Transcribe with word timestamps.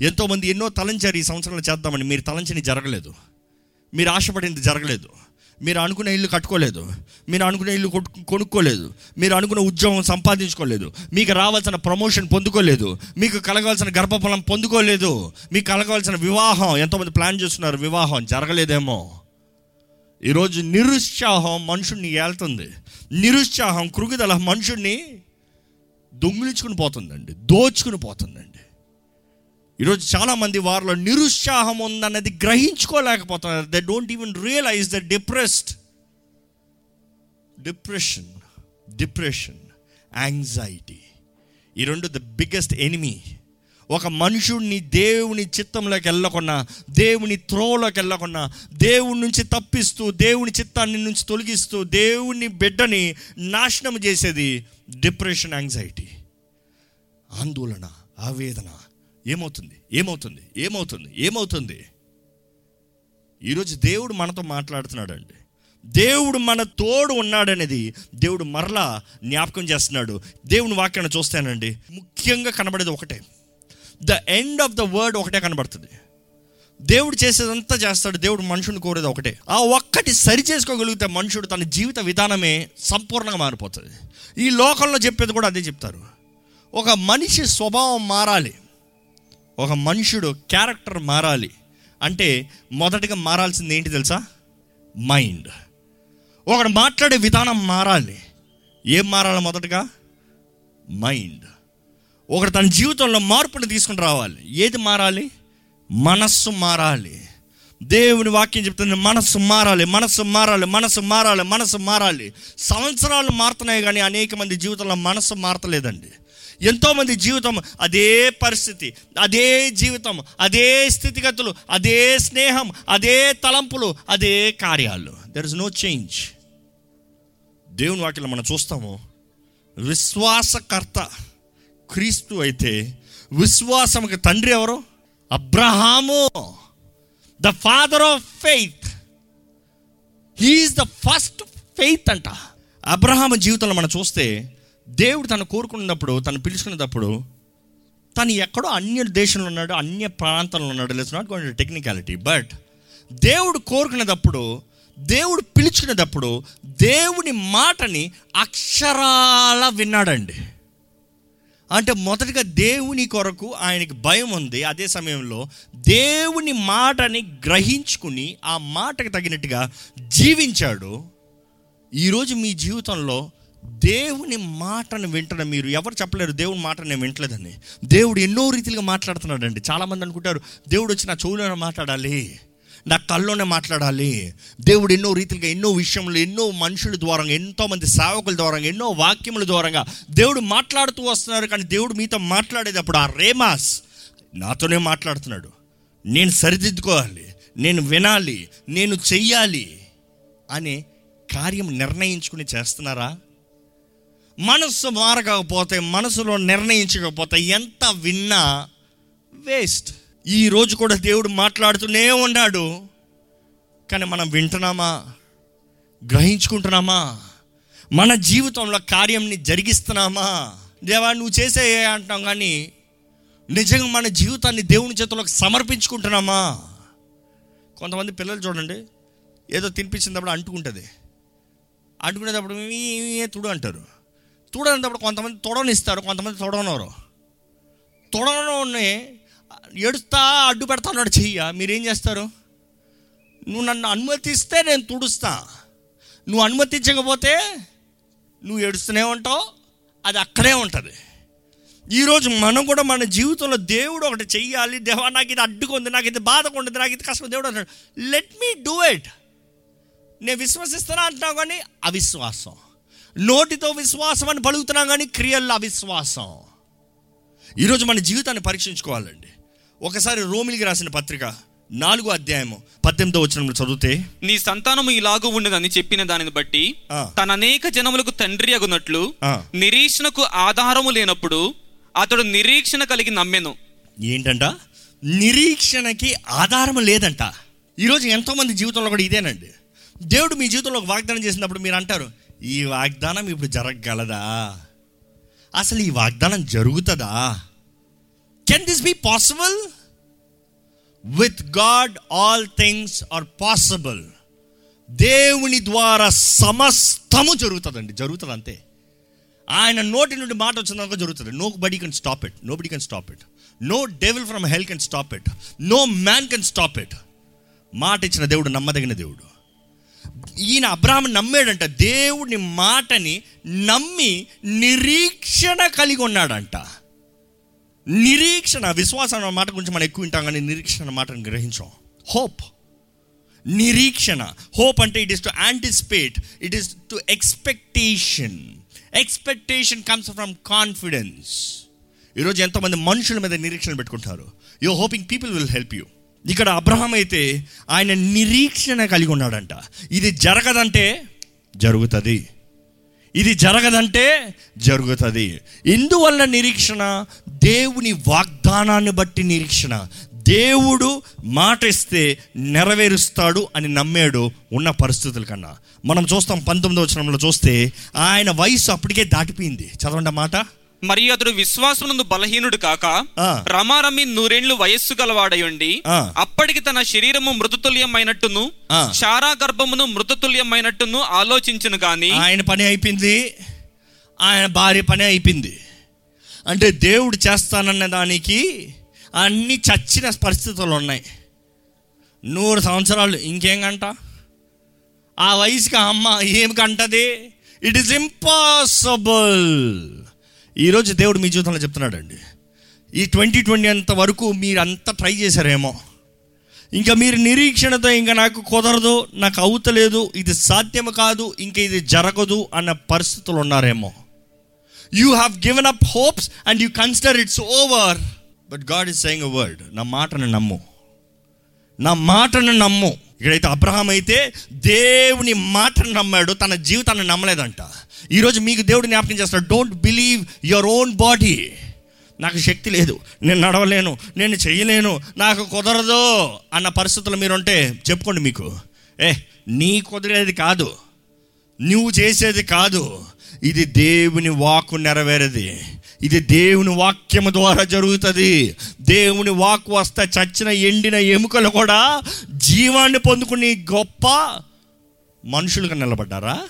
ఎంతోమంది 0.00 0.46
ఎన్నో 0.46 0.68
తలంచారు 0.68 1.16
ఈ 1.16 1.22
సంవత్సరంలో 1.22 1.72
చేద్దామని. 1.72 2.04
మీరు 2.04 2.20
తలంచని 2.20 2.60
జరగలేదు. 2.60 3.14
మీరు 3.94 4.08
ఆశపడింది 4.08 4.60
జరగలేదు. 4.60 5.08
మీరు 5.62 5.78
అనుకున్న 5.78 6.08
ఇల్లు 6.08 6.28
కట్టుకోలేదు. 6.28 6.92
మీరు 7.28 7.44
అనుకున్న 7.44 7.70
ఇల్లు 7.70 7.88
కొట్టు- 7.88 8.24
కొనుక్కోలేదు. 8.24 8.94
మీరు 9.18 9.34
అనుకున్న 9.34 9.62
ఉద్యోగం 9.62 10.02
సంపాదించుకోలేదు. 10.02 10.92
మీకు 11.12 11.32
రావాల్సిన 11.32 11.76
ప్రమోషన్ 11.76 12.28
పొందుకోలేదు. 12.32 12.98
మీకు 13.16 13.38
కలగవలసిన 13.38 13.88
గర్భఫలం 13.88 14.40
పొందుకోలేదు. 14.40 15.32
మీకు 15.52 15.64
కలగవలసిన 15.64 16.14
వివాహం. 16.14 16.76
ఎంతోమంది 16.76 17.10
ప్లాన్ 17.10 17.40
చేస్తున్నారు 17.40 17.76
వివాహం 17.76 18.24
జరగలేదేమో. 18.24 19.20
ఈరోజు 20.24 20.60
నిరుత్సాహం 20.60 21.66
మనుషుడిని 21.66 22.12
ఏళ్తుంది. 22.12 22.70
నిరుత్సాహం 23.12 23.88
కృగిదల 23.88 24.32
మనుషుడిని 24.32 25.04
దొంగిలించుకుని 26.14 26.76
పోతుందండి. 26.76 27.32
దోచుకుని 27.32 27.98
పోతుందండి. 27.98 28.53
ఈరోజు 29.80 30.16
చాలామంది 30.16 30.58
వారిలో 30.58 30.94
నిరుత్సాహం 30.94 31.78
ఉందన్నది 31.78 32.38
గ్రహించుకోలేకపోతున్నారు. 32.44 33.66
They 33.66 33.80
don't 33.80 34.12
even 34.12 34.34
realize 34.44 34.90
the 34.90 34.96
depressed 34.96 35.72
depression 37.58 38.30
depression 38.96 39.60
anxiety 40.18 41.00
ఈ 41.76 41.84
రెండు 41.84 42.08
ద 42.08 42.18
బిగ్గెస్ట్ 42.36 42.74
ఎనిమీ 42.74 43.14
ఒక 43.90 44.06
మనుషుడిని 44.06 44.80
దేవుని 44.80 45.42
చిత్తంలోకి 45.42 46.08
వెళ్ళకుండా 46.08 46.66
దేవుని 46.90 47.36
త్రోలోకి 47.36 47.98
వెళ్ళకుండా 47.98 48.42
దేవుని 48.72 49.20
నుంచి 49.20 49.44
తప్పిస్తూ 49.44 50.10
దేవుని 50.10 50.52
చిత్తాన్ని 50.60 51.04
నుంచి 51.04 51.24
తొలగిస్తూ 51.24 51.84
దేవుని 51.84 52.46
బిడ్డని 52.46 53.04
నాశనం 53.38 53.96
చేసేది 54.04 54.66
డిప్రెషన్ 55.00 55.52
యాంగ్జైటీ 55.52 56.06
ఆందోళన 57.30 57.86
ఆవేదన 58.18 58.70
ఏమవుతుంది? 59.26 59.82
ఏమవుతుంది? 59.92 60.40
ఏమవుతుంది? 60.56 61.14
ఏమవుతుంది? 61.16 61.84
ఈరోజు 63.42 63.80
దేవుడు 63.84 64.12
మనతో 64.12 64.42
మాట్లాడుతున్నాడండి. 64.42 65.34
దేవుడు 65.86 66.38
మన 66.38 66.62
తోడు 66.62 67.14
ఉన్నాడనేది 67.14 67.94
దేవుడు 68.14 68.44
మరలా 68.44 69.00
జ్ఞాపకం 69.24 69.62
చేస్తున్నాడు. 69.62 70.20
దేవుని 70.46 70.74
వాక్యాన్ని 70.74 71.18
చూస్తానండి. 71.18 71.78
ముఖ్యంగా 71.90 72.50
కనబడేది 72.50 72.90
ఒకటే. 72.90 73.20
The 74.04 74.10
end 74.28 74.62
of 74.62 74.72
the 74.72 74.80
word 74.80 75.16
ఒకటే 75.16 75.40
కనబడుతుంది. 75.40 75.86
దేవుడు 76.82 77.16
చేసేదంతా 77.24 77.76
చేస్తాడు. 77.76 78.16
దేవుడు 78.16 78.42
మనుషుని 78.42 78.80
కోరేది 78.80 79.06
ఒకటే. 79.06 79.38
ఆ 79.48 79.56
ఒక్కటి 79.56 80.12
సరి 80.12 80.44
చేసుకోగలిగితే 80.50 81.06
మనుషుడు 81.06 81.46
తన 81.46 81.62
జీవిత 81.62 81.98
విధానమే 81.98 82.68
సంపూర్ణంగా 82.78 83.36
మారిపోతుంది. 83.36 83.94
ఈ 84.46 84.50
లోకంలో 84.50 84.98
చెప్పేది 84.98 85.32
కూడా 85.32 85.46
అదే 85.46 85.60
చెప్తారు. 85.60 86.02
ఒక 86.74 86.90
మనిషి 86.90 87.46
స్వభావం 87.46 88.08
మారాలి. 88.08 88.54
ఒక 89.58 89.72
మనుషుడు 89.72 90.36
క్యారెక్టర్ 90.50 90.98
మారాలి 90.98 91.50
అంటే 92.02 92.50
మొదటగా 92.72 93.14
మారాల్సింది 93.14 93.76
ఏంటి 93.76 93.90
తెలుసా? 93.90 94.24
మైండ్. 94.98 95.48
ఒకడు 96.48 96.68
మాట్లాడే 96.68 97.16
విధానం 97.16 97.66
మారాలి. 97.66 98.22
ఏం 98.86 99.10
మారాలి 99.10 99.40
మొదటగా? 99.40 99.88
మైండ్. 100.92 101.44
ఒకడు 102.30 102.50
తన 102.50 102.66
జీవితంలో 102.66 103.18
మార్పుని 103.18 103.66
తీసుకుని 103.66 103.98
రావాలి. 103.98 104.56
ఏది 104.56 104.76
మారాలి? 104.76 105.30
మనస్సు 105.90 106.50
మారాలి. 106.50 107.28
దేవుని 107.82 108.28
వాక్యం 108.28 108.66
చెప్తుంది 108.66 108.94
మనస్సు 108.94 109.38
మారాలి 109.38 109.84
మనస్సు 109.84 110.22
మారాలి 110.22 110.66
మనస్సు 110.66 111.00
మారాలి 111.00 111.42
మనస్సు 111.42 111.76
మారాలి. 111.76 112.32
సంవత్సరాలు 112.58 113.30
మారుతున్నాయి 113.30 113.82
కానీ 113.82 114.00
అనేక 114.00 114.34
మంది 114.34 114.56
జీవితంలో 114.56 114.94
మనస్సు 114.94 115.34
మారతలేదండి. 115.34 116.06
ఎంతోమంది 116.62 117.14
జీవితం 117.14 117.62
అదే 117.80 118.30
పరిస్థితి 118.30 118.94
అదే 119.20 119.70
జీవితం 119.70 120.20
అదే 120.40 120.90
స్థితిగతులు 120.90 121.54
అదే 121.70 122.18
స్నేహం 122.18 122.72
అదే 122.88 123.32
తలంపులు 123.32 123.94
అదే 124.08 124.52
కార్యాలు. 124.52 125.16
దెర్ 125.28 125.46
ఇస్ 125.46 125.54
నో 125.54 125.70
చేంజ్ 125.84 126.12
దేవుని 127.68 128.02
వాక్యం 128.02 128.30
మనం 128.30 128.44
చూస్తాము 128.52 129.00
విశ్వాసకర్త 129.78 131.08
క్రీస్తు 131.90 132.34
అయితే 132.34 132.98
విశ్వాసముకి 133.32 134.16
తండ్రి 134.16 134.52
ఎవరు? 134.52 134.82
Abraham 135.32 136.30
the 137.40 137.50
father 137.50 138.02
of 138.02 138.22
faith 138.22 138.86
he is 140.40 140.74
the 140.74 140.82
first 140.82 141.42
faith 141.78 142.10
అంట. 142.10 142.28
అబ్రహాము 142.84 143.34
జీవితంలో 143.34 143.74
మనం 143.74 143.88
చూస్తే 143.96 144.53
దేవుడు 144.88 145.26
తను 145.26 145.44
కోరుకున్నప్పుడు 145.44 146.20
తను 146.20 146.40
పిలుచుకున్నప్పుడు 146.40 147.24
తను 148.16 148.30
ఎక్కడో 148.30 148.68
అన్య 148.68 149.04
దేశంలో 149.08 149.46
ఉన్నాడు 149.46 149.72
అన్య 149.72 150.06
ప్రాంతంలో 150.06 150.66
ఉన్నాడు. 150.66 150.92
Let's 150.92 151.14
not 151.14 151.32
going 151.32 151.56
technicality 151.56 152.16
but 152.16 152.48
దేవుడు 153.12 153.58
కోరుకునేటప్పుడు 153.58 154.62
దేవుడు 154.98 155.40
పిలుచుకునేటప్పుడు 155.40 156.42
దేవుని 156.66 157.30
మాటని 157.30 158.12
అక్షరాల 158.36 159.70
విన్నాడండి. 159.74 160.32
అంటే 161.72 161.92
మొదటిగా 161.92 162.42
దేవుని 162.42 163.06
కొరకు 163.06 163.54
ఆయనకి 163.60 163.92
భయం 163.92 164.30
ఉంది. 164.30 164.64
అదే 164.64 164.86
సమయంలో 164.86 165.48
దేవుని 165.76 166.52
మాటని 166.52 167.22
గ్రహించుకుని 167.46 168.36
ఆ 168.44 168.58
మాటకు 168.58 169.08
తగినట్టుగా 169.08 169.70
జీవించాడు. 170.08 171.04
ఈరోజు 171.94 172.34
మీ 172.34 172.52
జీవితంలో 172.52 173.30
దేవుని 173.64 174.36
మాటను 174.36 175.08
వింటడం 175.08 175.50
మీరు. 175.50 175.68
ఎవరు 175.68 175.94
చెప్పలేరు? 176.00 176.32
దేవుని 176.32 176.60
మాట 176.60 176.80
నేను 176.80 177.00
వింటలేదని 177.00 177.54
దేవుడు 177.84 178.20
ఎన్నో 178.20 178.50
రీతిలుగా 178.50 178.82
మాట్లాడుతున్నాడండి. 178.82 179.62
చాలామంది 179.70 180.04
అనుకుంటారు 180.04 180.40
దేవుడు 180.68 180.92
వచ్చి 180.92 181.06
నా 181.06 181.12
చెవులోనే 181.12 181.54
మాట్లాడాలి 181.54 182.40
నా 182.86 182.96
కల్లోనే 182.96 183.44
మాట్లాడాలి. 183.44 184.34
దేవుడు 184.60 184.92
ఎన్నో 184.92 185.12
రీతిలుగా 185.12 185.46
ఎన్నో 185.46 185.70
విషయంలో 185.70 186.16
ఎన్నో 186.16 186.50
మనుషుల 186.50 186.96
ద్వారా 186.96 187.24
ఎంతోమంది 187.24 187.86
సేవకుల 187.86 188.36
ద్వారా 188.36 188.56
ఎన్నో 188.56 188.88
వాక్యముల 188.88 189.46
ద్వారా 189.46 189.84
దేవుడు 190.10 190.40
మాట్లాడుతూ 190.40 191.02
వస్తున్నారు. 191.02 191.46
కానీ 191.46 191.62
దేవుడు 191.62 191.94
మీతో 191.94 192.18
మాట్లాడేటప్పుడు 192.18 192.96
ఆ 192.96 193.06
రేమాస్ 193.06 193.82
నాతోనే 194.34 194.76
మాట్లాడుతున్నాడు. 194.76 195.50
నేను 196.06 196.30
సరిదిద్దుకోవాలి 196.30 197.26
నేను 197.56 197.82
వినాలి 197.82 198.48
నేను 198.68 198.94
చెయ్యాలి 198.94 199.80
అనే 200.50 200.84
కార్యం 201.32 201.78
నిర్ణయించుకుని 201.78 202.44
చేస్తున్నారా? 202.54 203.16
మనస్సు 204.38 204.88
మారకపోతే 204.88 205.80
మనసులో 205.80 206.36
నిర్ణయించకపోతే 206.36 207.38
ఎంత 207.48 207.84
విన్నా 207.96 208.68
వేస్ట్ 209.32 209.90
ఈ 210.26 210.48
రోజు 210.48 210.74
కూడా 210.76 210.94
దేవుడు 210.94 211.28
మాట్లాడుతూనే 211.28 212.10
ఉన్నాడు 212.10 212.64
కానీ 213.88 214.04
మనం 214.04 214.30
వింటున్నామా 214.30 214.90
గ్రహించుకుంటున్నామా 216.02 217.00
మన 217.90 218.14
జీవితంలో 218.14 218.78
కార్యంని 218.78 219.36
జరిగిస్తున్నామా 219.36 220.28
దేవా 220.84 221.12
నువ్వు 221.12 221.34
చేసే 221.40 221.84
అంటాం 221.84 222.22
కానీ 222.22 222.52
నిజంగా 223.48 223.86
మన 223.86 224.08
జీవితాన్ని 224.08 224.62
దేవుని 224.62 224.94
చేతులకు 224.94 225.28
సమర్పించుకుంటున్నామా 225.28 226.40
కొంతమంది 227.76 228.12
పిల్లలు 228.12 228.40
చూడండి 228.40 228.78
ఏదో 229.50 229.68
తినిపించినప్పుడు 229.68 230.30
అంటుకుంటుంది 230.30 230.84
అంటుకునేటప్పుడు 232.00 232.54
తుడు 233.26 233.48
అంటారు 233.48 233.93
తుడనేటప్పుడు 234.54 234.98
కొంతమంది 234.98 235.38
తొడనిస్తారు 235.44 236.00
కొంతమంది 236.00 236.38
తొడవనరు. 236.38 236.90
తొడని 238.12 238.88
ఎడుస్తా 239.78 240.20
అడ్డు 240.48 240.64
పెడతా 240.64 240.90
అన్నాడు 240.90 241.20
చెయ్య 241.20 241.50
మీరేం 241.54 241.86
చేస్తారు? 241.86 242.24
నువ్వు 243.48 243.64
నన్ను 243.64 243.88
అనుమతిస్తే 243.88 244.62
నేను 244.62 244.82
తుడుస్తా. 244.82 245.32
నువ్వు 246.28 246.44
అనుమతించకపోతే 246.44 247.56
నువ్వు 248.44 248.60
ఏడుస్తూనే 248.60 249.02
ఉంటావు 249.02 249.42
అది 250.06 250.18
అక్కడే 250.18 250.52
ఉంటుంది. 250.52 250.94
ఈరోజు 251.92 252.28
మనం 252.28 252.66
కూడా 252.66 252.82
మన 252.82 253.04
జీవితంలో 253.04 253.56
దేవుడు 253.56 254.06
ఒకటి 254.06 254.24
చెయ్యాలి 254.24 254.78
దేవా 254.78 255.08
నాకు 255.08 255.32
ఇది 255.32 255.40
అడ్డుకుంది 255.40 255.90
నాకు 255.90 256.06
ఇది 256.06 256.18
బాధకు 256.18 256.58
ఉండదు 256.58 256.78
నాకు 256.78 256.92
ఇది 256.92 257.04
కష్టం 257.04 257.30
దేవుడు 257.30 257.48
అంటాడు 257.48 258.00
లెట్ 258.00 258.32
మీ 258.40 258.62
డూ 258.62 258.84
ఇట్ 258.84 259.08
నేను 260.22 260.38
విశ్వసిస్తున్నా 260.38 261.02
అంటున్నావు 261.02 261.34
కానీ 261.34 261.60
అవిశ్వాసం. 261.84 262.52
నోటితో 263.18 263.70
విశ్వాసం 263.70 264.28
అని 264.28 264.42
పలుకుతున్నాం 264.42 264.88
కానీ 264.88 265.06
క్రియల్లో 265.06 265.54
అవిశ్వాసం. 265.54 266.32
ఈరోజు 267.58 267.84
మన 267.84 267.98
జీవితాన్ని 267.98 268.42
పరీక్షించుకోవాలండి. 268.42 269.28
ఒకసారి 269.82 270.20
రోమిలికి 270.20 270.64
రాసిన 270.64 270.88
పత్రిక 270.88 271.34
నాలుగో 271.72 272.10
అధ్యాయము 272.10 272.62
పద్దెనిమిదో 272.84 273.20
వచ్చిన 273.20 273.50
చదివితే 273.50 274.04
నీ 274.22 274.38
సంతానము 274.38 274.90
ఇలాగూ 274.90 275.28
ఉండదని 275.28 275.68
చెప్పిన 275.68 276.02
దానిని 276.02 276.30
బట్టి. 276.30 276.76
తన 277.18 277.32
అనేక 277.32 277.68
జనములకు 277.68 278.10
తండ్రి 278.10 278.54
అగునట్లు. 278.54 279.14
నిరీక్షణకు 279.54 280.22
ఆధారము 280.22 280.90
లేనప్పుడు 280.90 281.54
అతడు 282.00 282.22
నిరీక్షణ 282.22 282.84
కలిగి 282.84 283.10
నమ్మెను. 283.10 283.54
ఏంటంట? 284.00 284.42
నిరీక్షణకి 285.04 286.14
ఆధారం 286.28 286.78
లేదంట. 286.78 287.32
ఈరోజు 287.78 288.08
ఎంతోమంది 288.08 288.52
జీవితంలో 288.52 288.88
కూడా 288.88 289.02
ఇదేనండి. 289.02 289.46
దేవుడు 290.02 290.34
మీ 290.34 290.48
జీవితంలో 290.48 290.80
వాగ్దానం 290.80 291.24
చేసినప్పుడు 291.24 291.58
మీరు 291.58 291.74
అంటారు 291.74 292.23
ఈ 292.42 292.64
వాగ్దానం 292.64 293.28
ఇప్పుడు 293.28 293.46
జరగగలదా? 293.46 294.60
అసలు 295.54 295.78
ఈ 295.78 295.90
వాగ్దానం 295.90 296.44
జరుగుతుందా? 296.44 297.40
Can 298.48 298.64
this 298.64 298.82
be 298.82 298.92
possible 298.92 299.70
with 301.04 301.42
God 301.42 301.98
all 302.12 302.46
things 302.46 303.04
are 303.12 303.24
possible 303.40 304.04
దేవుని 304.90 305.64
ద్వారా 305.64 306.08
సమస్తము 306.08 307.34
జరుగుతుందండి. 307.34 307.92
జరుగుతుంది 307.92 308.32
అంతే 308.32 308.64
ఆయన 309.50 309.82
నోటి 309.82 310.16
నుండి 310.16 310.34
మాట 310.34 310.58
వచ్చిందాక 310.58 310.94
జరుగుతుంది. 310.94 311.32
Nobody 311.58 311.78
can 311.78 311.92
stop 311.92 312.24
it 312.24 312.34
nobody 312.56 312.68
can 312.68 312.80
stop 312.80 313.10
it 313.10 313.24
no 313.62 313.84
devil 313.84 314.26
from 314.26 314.46
hell 314.46 314.64
can 314.64 314.78
stop 314.78 315.14
it 315.14 315.30
no 315.60 315.84
man 315.84 316.28
can 316.28 316.42
stop 316.42 316.78
it 316.78 316.94
మాట 317.74 318.04
ఇచ్చిన 318.04 318.24
దేవుడు 318.24 318.48
నమ్మదగిన 318.48 318.92
దేవుడు. 318.92 319.33
ఈయన 320.38 320.66
అబ్రాహ్మ 320.66 321.06
నమ్మాడంట 321.06 321.64
దేవుని 321.64 322.36
మాటని 322.36 323.22
నమ్మి 323.46 324.26
నిరీక్షణ 324.44 325.66
కలిగి 325.66 325.96
ఉన్నాడంట. 325.96 326.56
నిరీక్షణ 327.88 328.70
విశ్వాసం 328.70 329.16
అన్న 329.16 329.28
మాట 329.28 329.50
గురించి 329.50 329.70
మనం 329.70 329.84
ఎక్కువ 329.84 330.02
వింటాం 330.02 330.24
కానీ 330.24 330.40
నిరీక్షణ 330.40 330.80
అన్న 330.80 330.92
మాటను 330.92 331.22
గ్రహించాం. 331.26 331.68
హోప్ 332.14 332.40
నిరీక్షణ. 333.46 334.22
హోప్ 334.58 334.80
అంటే 334.80 335.02
it 335.02 335.12
is 335.12 335.24
to 335.24 335.30
anticipate 335.40 336.20
it 336.42 336.54
is 336.54 336.76
to 336.90 337.00
expectation 337.08 338.38
expectation 338.94 339.82
comes 339.82 340.10
from 340.10 340.34
confidence 340.46 341.62
ఈరోజు 342.18 342.42
ఎంతోమంది 342.42 342.76
మనుషుల 342.76 343.18
మీద 343.18 343.34
నిరీక్షణ 343.34 343.72
పెట్టుకుంటారు. 343.72 344.32
You 344.62 344.72
hoping 344.72 345.04
people 345.12 345.32
will 345.32 345.48
help 345.48 345.74
you 345.74 345.86
ఇక్కడ 346.30 346.48
అబ్రహం 346.48 346.94
అయితే 346.94 347.44
ఆయన 347.70 347.94
నిరీక్షణ 347.94 348.84
కలిగి 348.84 349.06
ఉన్నాడంట. 349.06 349.48
ఇది 349.90 350.10
జరగదంటే 350.10 351.02
జరుగుతుంది. 351.56 352.28
ఇది 353.16 353.34
జరగదంటే 353.34 354.34
జరుగుతుంది. 354.58 355.40
ఎందువల్ల 355.66 356.24
నిరీక్షణ 356.24 357.04
దేవుని 357.28 357.92
వాగ్దానాన్ని 357.92 358.90
బట్టి 358.90 359.22
నిరీక్షణ. 359.22 359.86
దేవుడు 360.14 361.02
మాట 361.24 361.64
ఇస్తే 361.64 362.18
నెరవేరుస్తాడు 362.36 363.48
అని 363.56 363.68
నమ్మాడు 363.68 364.30
ఉన్న 364.52 364.70
పరిస్థితుల 364.70 365.24
కన్నా. 365.24 365.56
మనం 365.84 366.06
చూస్తాం 366.14 366.38
పంతొమ్మిదో 366.38 366.82
వచనంలో 366.82 367.18
చూస్తే 367.26 367.72
ఆయన 367.96 368.30
వయసు 368.30 368.72
అప్పటికే 368.72 369.04
దాటిపోయింది. 369.04 369.70
చదవండి 369.82 370.10
మాట. 370.10 370.36
మరియు 370.84 371.12
అతడు 371.12 371.30
విశ్వాసమునందు 371.30 372.02
బలహీనుడు 372.02 372.56
కాక. 372.56 372.86
రమారమి 373.48 374.04
నూరేండ్లు 374.04 374.54
వయస్సు 374.54 374.94
గలవాడయుండి. 375.00 375.82
అప్పటికి 376.16 376.60
తన 376.60 376.82
శరీరము 376.82 377.32
మృతతుల్యమైనట్టును. 377.32 378.44
శారా 378.92 379.30
గర్భమును 379.42 379.86
మృతతుల్యమైనట్టును 379.86 381.00
ఆలోచించును 381.00 381.76
గాని 381.76 382.10
ఆయన 382.10 382.42
పని 382.42 382.64
అయిపోయింది 382.64 383.34
ఆయన 384.20 384.46
భార్య 384.46 384.80
పని 384.80 385.04
అయిపోయింది 385.04 385.60
అంటే 386.46 386.70
దేవుడు 386.70 387.18
చేస్తానన్న 387.26 387.86
దానికి 387.86 388.40
అన్ని 389.14 389.56
చచ్చిన 389.68 390.10
పరిస్థితులు 390.24 390.74
ఉన్నాయి 390.74 391.04
నూరు 392.24 392.60
సంవత్సరాలు 392.60 393.16
ఇంకేం 393.16 393.60
కంట 393.60 393.84
ఆ 395.20 395.34
వయసుకి 395.34 395.76
అమ్మ 395.76 396.06
ఏం 396.22 396.50
కంటది 396.54 397.04
ఇట్ 397.62 397.78
ఈస్ 397.78 397.92
ఇంపాసిబుల్ 397.92 399.42
ఈరోజు 400.58 400.92
దేవుడు 400.92 401.18
మీ 401.18 401.28
జీవితంలో 401.28 401.58
చెప్తున్నాడండి. 401.58 402.14
ఈ 402.94 403.06
ట్వంటీ 403.06 403.42
ట్వంటీ 403.42 403.68
అంత 403.68 403.92
వరకు 403.92 404.32
మీరు 404.32 404.60
అంతా 404.60 404.92
ట్రై 404.92 405.14
చేశారేమో. 405.14 405.80
ఇంకా 406.72 406.94
మీరు 406.94 407.16
నిరీక్షణతో 407.16 407.88
ఇంకా 407.88 408.12
నాకు 408.12 408.40
కుదరదు 408.40 409.06
నాకు 409.14 409.40
అవుతలేదు 409.40 410.12
ఇది 410.16 410.34
సాధ్యం 410.34 410.84
కాదు 410.84 411.34
ఇంకా 411.40 411.62
ఇది 411.62 411.80
జరగదు 411.80 412.48
అన్న 412.54 412.72
పరిస్థితులు 412.72 413.36
ఉన్నారేమో. 413.36 413.92
You 414.94 415.14
have 415.14 415.46
given 415.46 415.66
up 415.66 415.84
hopes 415.84 416.30
and 416.46 416.62
you 416.62 416.68
consider 416.68 417.16
it's 417.16 417.40
over 417.40 417.98
but 418.50 418.72
God 418.72 418.88
is 418.88 419.00
saying 419.00 419.22
a 419.22 419.28
word 419.28 419.76
నా 419.76 419.82
మాటను 419.82 420.26
నమ్ము. 420.26 420.60
నా 421.80 421.94
మాటను 421.94 422.52
నమ్ము. 422.52 422.96
ఇక్కడైతే 423.20 423.48
అబ్రహాం 423.48 423.88
అయితే 423.88 424.32
దేవుని 424.52 425.32
మాటను 425.32 425.92
నమ్మాడు 425.92 426.32
తన 426.32 426.54
జీవితాన్ని 426.54 427.06
నమ్మలేదంట. 427.06 427.60
ఈరోజు 428.12 428.40
మీకు 428.40 428.62
దేవుడు 428.62 428.86
జ్ఞాపకం 428.86 429.14
చేస్తాడు 429.14 429.44
don't 429.44 429.74
believe 429.74 430.24
your 430.44 430.66
own 430.66 430.92
body 430.92 431.52
నాకు 432.20 432.38
శక్తి 432.38 432.70
లేదు 432.70 433.00
నేను 433.22 433.40
నడవలేను 433.40 433.98
నేను 434.16 434.34
చేయలేను 434.34 435.00
నాకు 435.16 435.44
కుదరదు 435.44 436.02
అన్న 436.54 436.68
పరిస్థితులు 436.68 437.16
మీరు 437.16 437.32
ఉంటే 437.32 437.56
చెప్పుకోండి 437.90 438.20
మీకు. 438.20 438.58
ఏ 439.00 439.12
నీ 439.48 439.80
కుదిరేది 439.80 440.32
కాదు 440.32 440.74
నువ్వు 441.60 441.90
చేసేది 441.90 442.42
కాదు 442.42 443.04
ఇది 443.42 443.64
దేవుని 443.64 444.28
వాక్కు 444.28 444.76
నెరవేరేది. 444.76 445.60
ఇది 446.04 446.20
దేవుని 446.20 446.70
వాక్యము 446.70 447.30
ద్వారా 447.30 447.64
జరుగుతుంది. 447.64 448.56
దేవుని 448.80 449.30
వాక్ 449.30 449.64
వస్తే 449.68 450.02
చచ్చిన 450.02 450.48
ఎండిన 450.48 450.94
ఎముకలు 450.94 451.48
కూడా 451.48 452.00
జీవాన్ని 452.30 452.98
పొందుకుని 452.98 453.66
గొప్ప 453.72 454.30
మనుషులుగా 455.26 455.74
నిలబడ్డారా? 455.74 456.42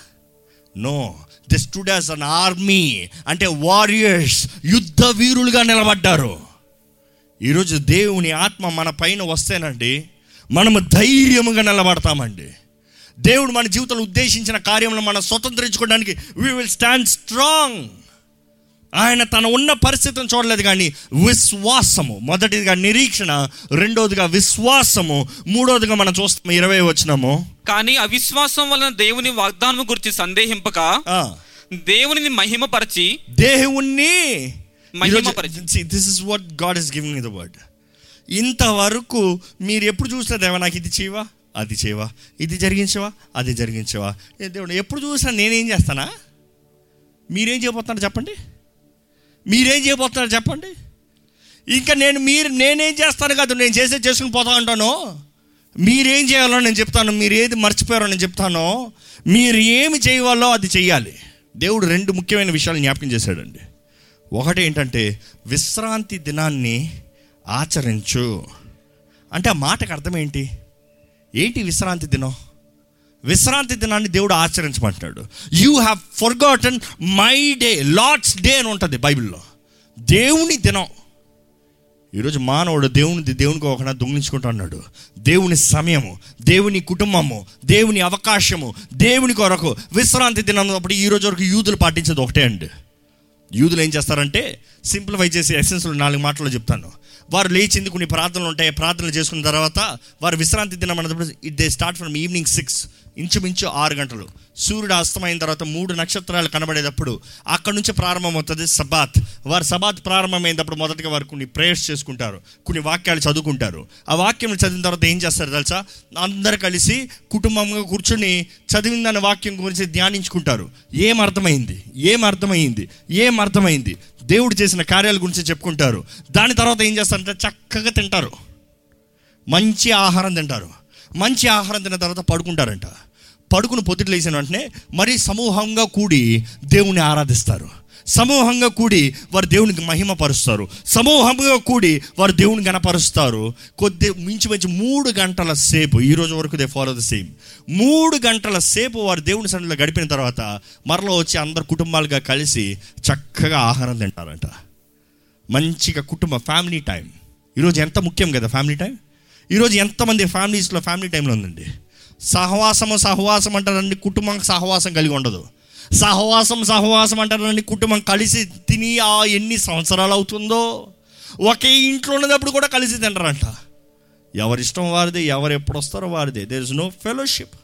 No. 0.77 1.15
The 1.51 1.57
stood 1.57 1.89
as 1.89 2.11
an 2.11 2.23
army 2.23 3.09
అంటే 3.27 3.45
వారియర్స్ 3.45 4.47
యుద్ధ 4.65 5.05
వీరులుగా 5.05 5.63
నిలబడ్డారు. 5.63 6.39
ఈరోజు 7.41 7.75
దేవుని 7.75 8.31
ఆత్మ 8.31 8.69
మన 8.69 8.89
పైన 8.89 9.23
వస్తేనండి 9.23 10.03
మనము 10.51 10.79
ధైర్యముగా 10.79 11.61
నిలబడతామండి. 11.61 12.49
దేవుడు 13.19 13.51
మన 13.51 13.67
జీవితంలో 13.67 14.01
ఉద్దేశించిన 14.01 14.57
కార్యంలో 14.57 15.01
మనం 15.01 15.21
స్వతంత్రించుకోవడానికి 15.21 16.17
వీ 16.37 16.51
విల్ 16.51 16.67
స్టాండ్ 16.67 17.07
స్ట్రాంగ్ 17.07 17.89
ఆయన 18.95 19.23
తన 19.23 19.45
ఉన్న 19.45 19.73
పరిస్థితిని 19.73 20.27
చూడలేదు 20.35 20.61
కానీ 20.61 20.87
విశ్వాసము. 21.27 22.19
మొదటిదిగా 22.21 22.73
నిరీక్షణ 22.73 23.49
రెండోదిగా 23.71 24.25
విశ్వాసము 24.25 25.29
మూడోదిగా 25.47 25.95
మనం 25.95 26.13
చూస్తాము 26.23 26.51
ఇరవై 26.51 26.81
వచ్చినాము 26.81 27.33
కానీ 27.67 27.95
అవిశ్వాసం 27.95 28.69
వలన 28.69 28.89
దేవుని 28.95 29.29
వాగ్దానము 29.29 29.83
గురించి 29.83 30.11
సందేహింపక 30.11 30.79
దేవునిని 31.73 32.29
మహిమపరచి 32.29 33.19
దేవుణ్ణి. 33.29 34.53
This 35.83 36.09
is 36.09 36.21
what 36.23 36.41
God 36.63 36.77
is 36.77 36.91
giving 36.95 37.23
the 37.23 37.27
word 37.27 37.57
ఇంతవరకు 38.29 39.39
మీరు 39.61 39.83
ఎప్పుడు 39.83 40.09
చూసినా 40.09 40.37
దేవా 40.37 40.57
నాకు 40.57 40.77
ఇది 40.77 40.91
చేయవా? 41.01 41.23
అది 41.55 41.75
చేయవా? 41.85 42.09
ఇది 42.39 42.57
జరిగించవా? 42.57 43.11
అది 43.35 43.53
జరిగించవా? 43.53 44.15
ఏ 44.41 44.47
దేవుడు 44.47 44.73
ఎప్పుడు 44.73 45.01
చూసినా 45.01 45.31
నేనేం 45.31 45.69
చేస్తానా? 45.69 46.07
మీరేం 47.31 47.63
చేయబోతున్నారు 47.63 48.03
చెప్పండి. 48.03 48.35
మీరేం 49.47 49.85
చేయబోతున్నారు 49.85 50.29
చెప్పండి. 50.29 50.67
ఇంకా 51.75 51.93
నేను 51.93 52.19
మీరు 52.19 52.47
నేనేం 52.47 52.93
చేస్తాను 52.93 53.35
కాదు 53.35 53.53
నేను 53.53 53.75
చేసే 53.75 53.95
చేసుకుని 53.95 54.31
పోతా 54.31 54.51
ఉంటాను 54.51 55.19
మీరేం 55.79 56.29
చేయాలో 56.29 56.59
నేను 56.59 56.75
చెప్తాను 56.75 57.11
మీరు 57.11 57.33
ఏది 57.33 57.55
మర్చిపోయారో 57.55 58.07
నేను 58.07 58.21
చెప్తాను. 58.21 58.91
మీరు 59.27 59.57
ఏమి 59.57 59.99
చేయాలో 59.99 60.51
అది 60.51 60.67
చేయాలి 60.77 61.13
దేవుడు 61.57 61.85
రెండు 61.85 62.11
ముఖ్యమైన 62.11 62.51
విషయాలు 62.51 62.77
జ్ఞాపకం 62.79 63.11
చేశాడండి. 63.11 63.59
ఒకటి 64.33 64.61
ఏంటంటే 64.61 65.19
విశ్రాంతి 65.47 66.17
దినాన్ని 66.17 67.01
ఆచరించు. 67.47 68.45
అంటే 69.33 69.49
ఆ 69.49 69.53
మాటకు 69.53 69.91
అర్థం 69.91 70.17
ఏంటి? 70.17 70.49
ఏంటి 71.35 71.63
విశ్రాంతి 71.63 72.07
దినం? 72.07 72.35
విశ్రాంతి 73.25 73.75
దినాన్ని 73.75 74.09
దేవుడు 74.09 74.33
ఆచరించమంటున్నాడు. 74.33 75.25
You 75.53 75.79
have 75.79 75.97
forgotten 76.15 76.79
my 77.01 77.53
day 77.53 77.83
Lord's 77.83 78.37
day 78.37 78.59
అని 78.59 78.67
ఉంటుంది 78.67 78.97
బైబిల్లో. 78.97 79.41
దేవుని 79.99 80.57
దినం. 80.57 80.85
ఈరోజు 82.15 82.39
మానవుడు 82.39 82.87
దేవుని 82.87 83.23
దేవునికి 83.23 83.67
ఒకనా 83.67 83.91
దొంగిలించుకుంటూ 83.91 84.49
ఉన్నాడు 84.49 84.83
దేవుని 85.17 85.55
సమయము 85.55 86.19
దేవుని 86.41 86.79
కుటుంబము 86.79 87.45
దేవుని 87.65 87.99
అవకాశము 87.99 88.73
దేవుని 88.93 89.33
కొరకు 89.33 89.75
విశ్రాంతి 89.95 90.41
దినం 90.41 90.71
అప్పుడు 90.71 90.93
వరకు 91.25 91.43
యూదులు 91.43 91.75
పాటించేది 91.75 92.21
ఒకటే 92.21 92.43
అండి. 92.43 92.69
యూదులు 93.55 93.81
ఏం 93.81 93.89
చేస్తారంటే 93.89 94.61
సింప్లిఫై 94.85 95.27
చేసి 95.27 95.57
ఎసెన్స్లో 95.57 95.93
నాలుగు 95.93 96.19
మాటలు 96.19 96.49
చెప్తాను. 96.49 96.91
వారు 97.29 97.47
లేచింది 97.47 97.89
కొన్ని 97.89 98.07
ప్రార్థనలు 98.07 98.45
ఉంటాయి 98.45 98.71
ప్రార్థనలు 98.71 99.11
చేసుకున్న 99.11 99.43
తర్వాత 99.43 99.97
వారు 100.21 100.37
విశ్రాంతి 100.37 100.75
దినం 100.75 100.99
అన్నప్పుడు 100.99 101.27
it 101.43 101.55
they 101.55 101.69
start 101.69 101.97
from 101.97 102.17
evening 102.17 102.45
six 102.45 102.87
ఇంచుమించు 103.17 103.67
ఆరు 103.67 103.93
గంటలు. 103.93 104.27
సూర్యుడు 104.57 104.93
అస్తమైన 104.93 105.37
తర్వాత 105.37 105.63
మూడు 105.63 105.93
నక్షత్రాలు 105.93 106.47
కనబడేటప్పుడు 106.47 107.19
అక్కడ 107.47 107.73
నుంచి 107.73 107.91
ప్రారంభమవుతుంది 107.91 108.67
సబాత్. 108.67 109.19
వారు 109.45 109.63
సబాత్ 109.63 110.05
ప్రారంభమైనప్పుడు 110.05 110.75
మొదటగా 110.75 111.09
వారు 111.09 111.23
కొన్ని 111.23 111.45
ప్రేయర్స్ 111.45 111.91
చేసుకుంటారు. 111.91 112.41
కొన్ని 112.65 112.83
వాక్యాలు 112.83 113.19
చదువుకుంటారు. 113.19 113.87
ఆ 114.09 114.15
వాక్యం 114.15 114.53
చదివిన 114.53 114.81
తర్వాత 114.81 115.05
ఏం 115.05 115.17
చేస్తారు 115.17 115.49
తెలుసా? 115.49 115.85
అందరు 116.17 116.57
కలిసి 116.57 117.09
కుటుంబంగా 117.31 117.81
కూర్చొని 117.81 118.41
చదివిన 118.41 119.05
దాని 119.05 119.19
వాక్యం 119.19 119.65
గురించి 119.65 119.85
ధ్యానించుకుంటారు. 119.85 120.69
ఏం 120.93 121.21
అర్థమైంది? 121.21 121.83
ఏం 121.95 122.25
అర్థమైంది? 122.25 122.89
ఏం 123.11 123.39
అర్థమైంది? 123.39 123.97
దేవుడు 124.23 124.55
చేసిన 124.55 124.81
కార్యాల 124.81 125.17
గురించి 125.17 125.43
చెప్పుకుంటారు. 125.43 126.03
దాని 126.31 126.53
తర్వాత 126.53 126.81
ఏం 126.81 126.97
చేస్తారంటే 126.97 127.31
చక్కగా 127.31 127.89
తింటారు. 127.89 128.31
మంచి 129.49 129.91
ఆహారం 129.91 130.33
తింటారు. 130.33 130.69
మంచి 131.15 131.47
ఆహారం 131.47 131.83
తిన్న 131.83 131.95
తర్వాత 131.95 132.25
పడుకుంటారంట. 132.25 132.81
పడుకుని 133.53 133.81
పొద్దుట 133.81 134.09
లేచిన 134.09 134.35
వెంటనే 134.35 134.69
మరీ 134.93 135.17
సమూహంగా 135.17 135.83
కూడి 135.83 136.45
దేవుని 136.63 136.99
ఆరాధిస్తారు. 136.99 137.85
సమూహంగా 138.07 138.67
కూడి 138.67 139.15
వారు 139.33 139.45
దేవునికి 139.45 139.81
మహిమపరుస్తారు 139.81 140.67
సమూహంగా 140.85 141.55
కూడి 141.55 142.01
వారు 142.19 142.31
దేవుని 142.31 142.65
గణపరుస్తారు. 142.65 143.53
కొద్ది 143.77 144.09
మించి 144.09 144.49
మించి 144.49 144.67
మూడు 144.67 145.09
గంటల 145.09 145.53
సేపు 145.53 146.01
ఈ 146.01 146.13
రోజు 146.13 146.35
వరకు 146.35 146.55
దే 146.55 146.65
ఫాలో 146.65 146.93
ద 146.93 146.97
సేమ్ 146.97 147.27
మూడు 147.69 148.27
గంటల 148.27 148.57
సేపు 148.57 148.99
వారు 148.99 149.19
దేవుని 149.19 149.47
సన్నిధిలో 149.47 149.83
గడిపిన 149.83 150.07
తర్వాత 150.07 150.59
మరలో 150.87 151.15
వచ్చి 151.17 151.37
అందరు 151.37 151.63
కుటుంబాలుగా 151.63 152.19
కలిసి 152.19 152.77
చక్కగా 152.99 153.59
ఆహారం 153.59 153.97
తింటారంట. 153.97 154.45
మంచిగా 155.51 156.01
కుటుంబ 156.01 156.37
ఫ్యామిలీ 156.37 156.79
టైం 156.79 157.09
ఈరోజు 157.57 157.81
ఎంత 157.81 157.99
ముఖ్యం 157.99 158.31
కదా 158.31 158.47
ఫ్యామిలీ 158.47 158.75
టైం 158.75 158.97
ఈరోజు 159.51 159.75
ఎంతమంది 159.77 160.25
ఫ్యామిలీస్లో 160.25 160.79
ఫ్యామిలీ 160.79 161.07
టైంలో 161.07 161.33
ఉందండి? 161.33 161.65
సహవాసము 162.25 162.97
సహవాసం 162.97 163.55
అంటారండి 163.55 163.95
కుటుంబం 163.95 164.39
సహవాసం 164.39 164.93
కలిగి 164.93 165.13
ఉండదు. 165.13 165.47
సహవాసం 165.93 166.63
సహవాసం 166.63 167.19
అంటారండి 167.19 167.61
కుటుంబం 167.61 167.99
కలిసి 167.99 168.45
తిని 168.45 168.99
ఆ 168.99 169.25
ఎన్ని 169.25 169.57
సంవత్సరాలు 169.57 170.11
అవుతుందో 170.11 170.87
ఒకే 171.39 171.71
ఇంట్లో 171.79 172.15
ఉన్నప్పుడు 172.15 172.51
కూడా 172.51 172.67
కలిసి 172.67 172.97
తింటారంట 172.97 173.45
ఎవరిష్టం 174.35 174.91
వారిది 174.91 175.23
ఎవరు 175.23 175.53
ఎప్పుడు 175.53 175.77
వస్తారో 175.77 176.07
వారిది. 176.07 176.45
దేర్ 176.45 176.63
ఇస్ 176.63 176.73
నో 176.73 176.89
ఫెలోషిప్ 177.03 177.55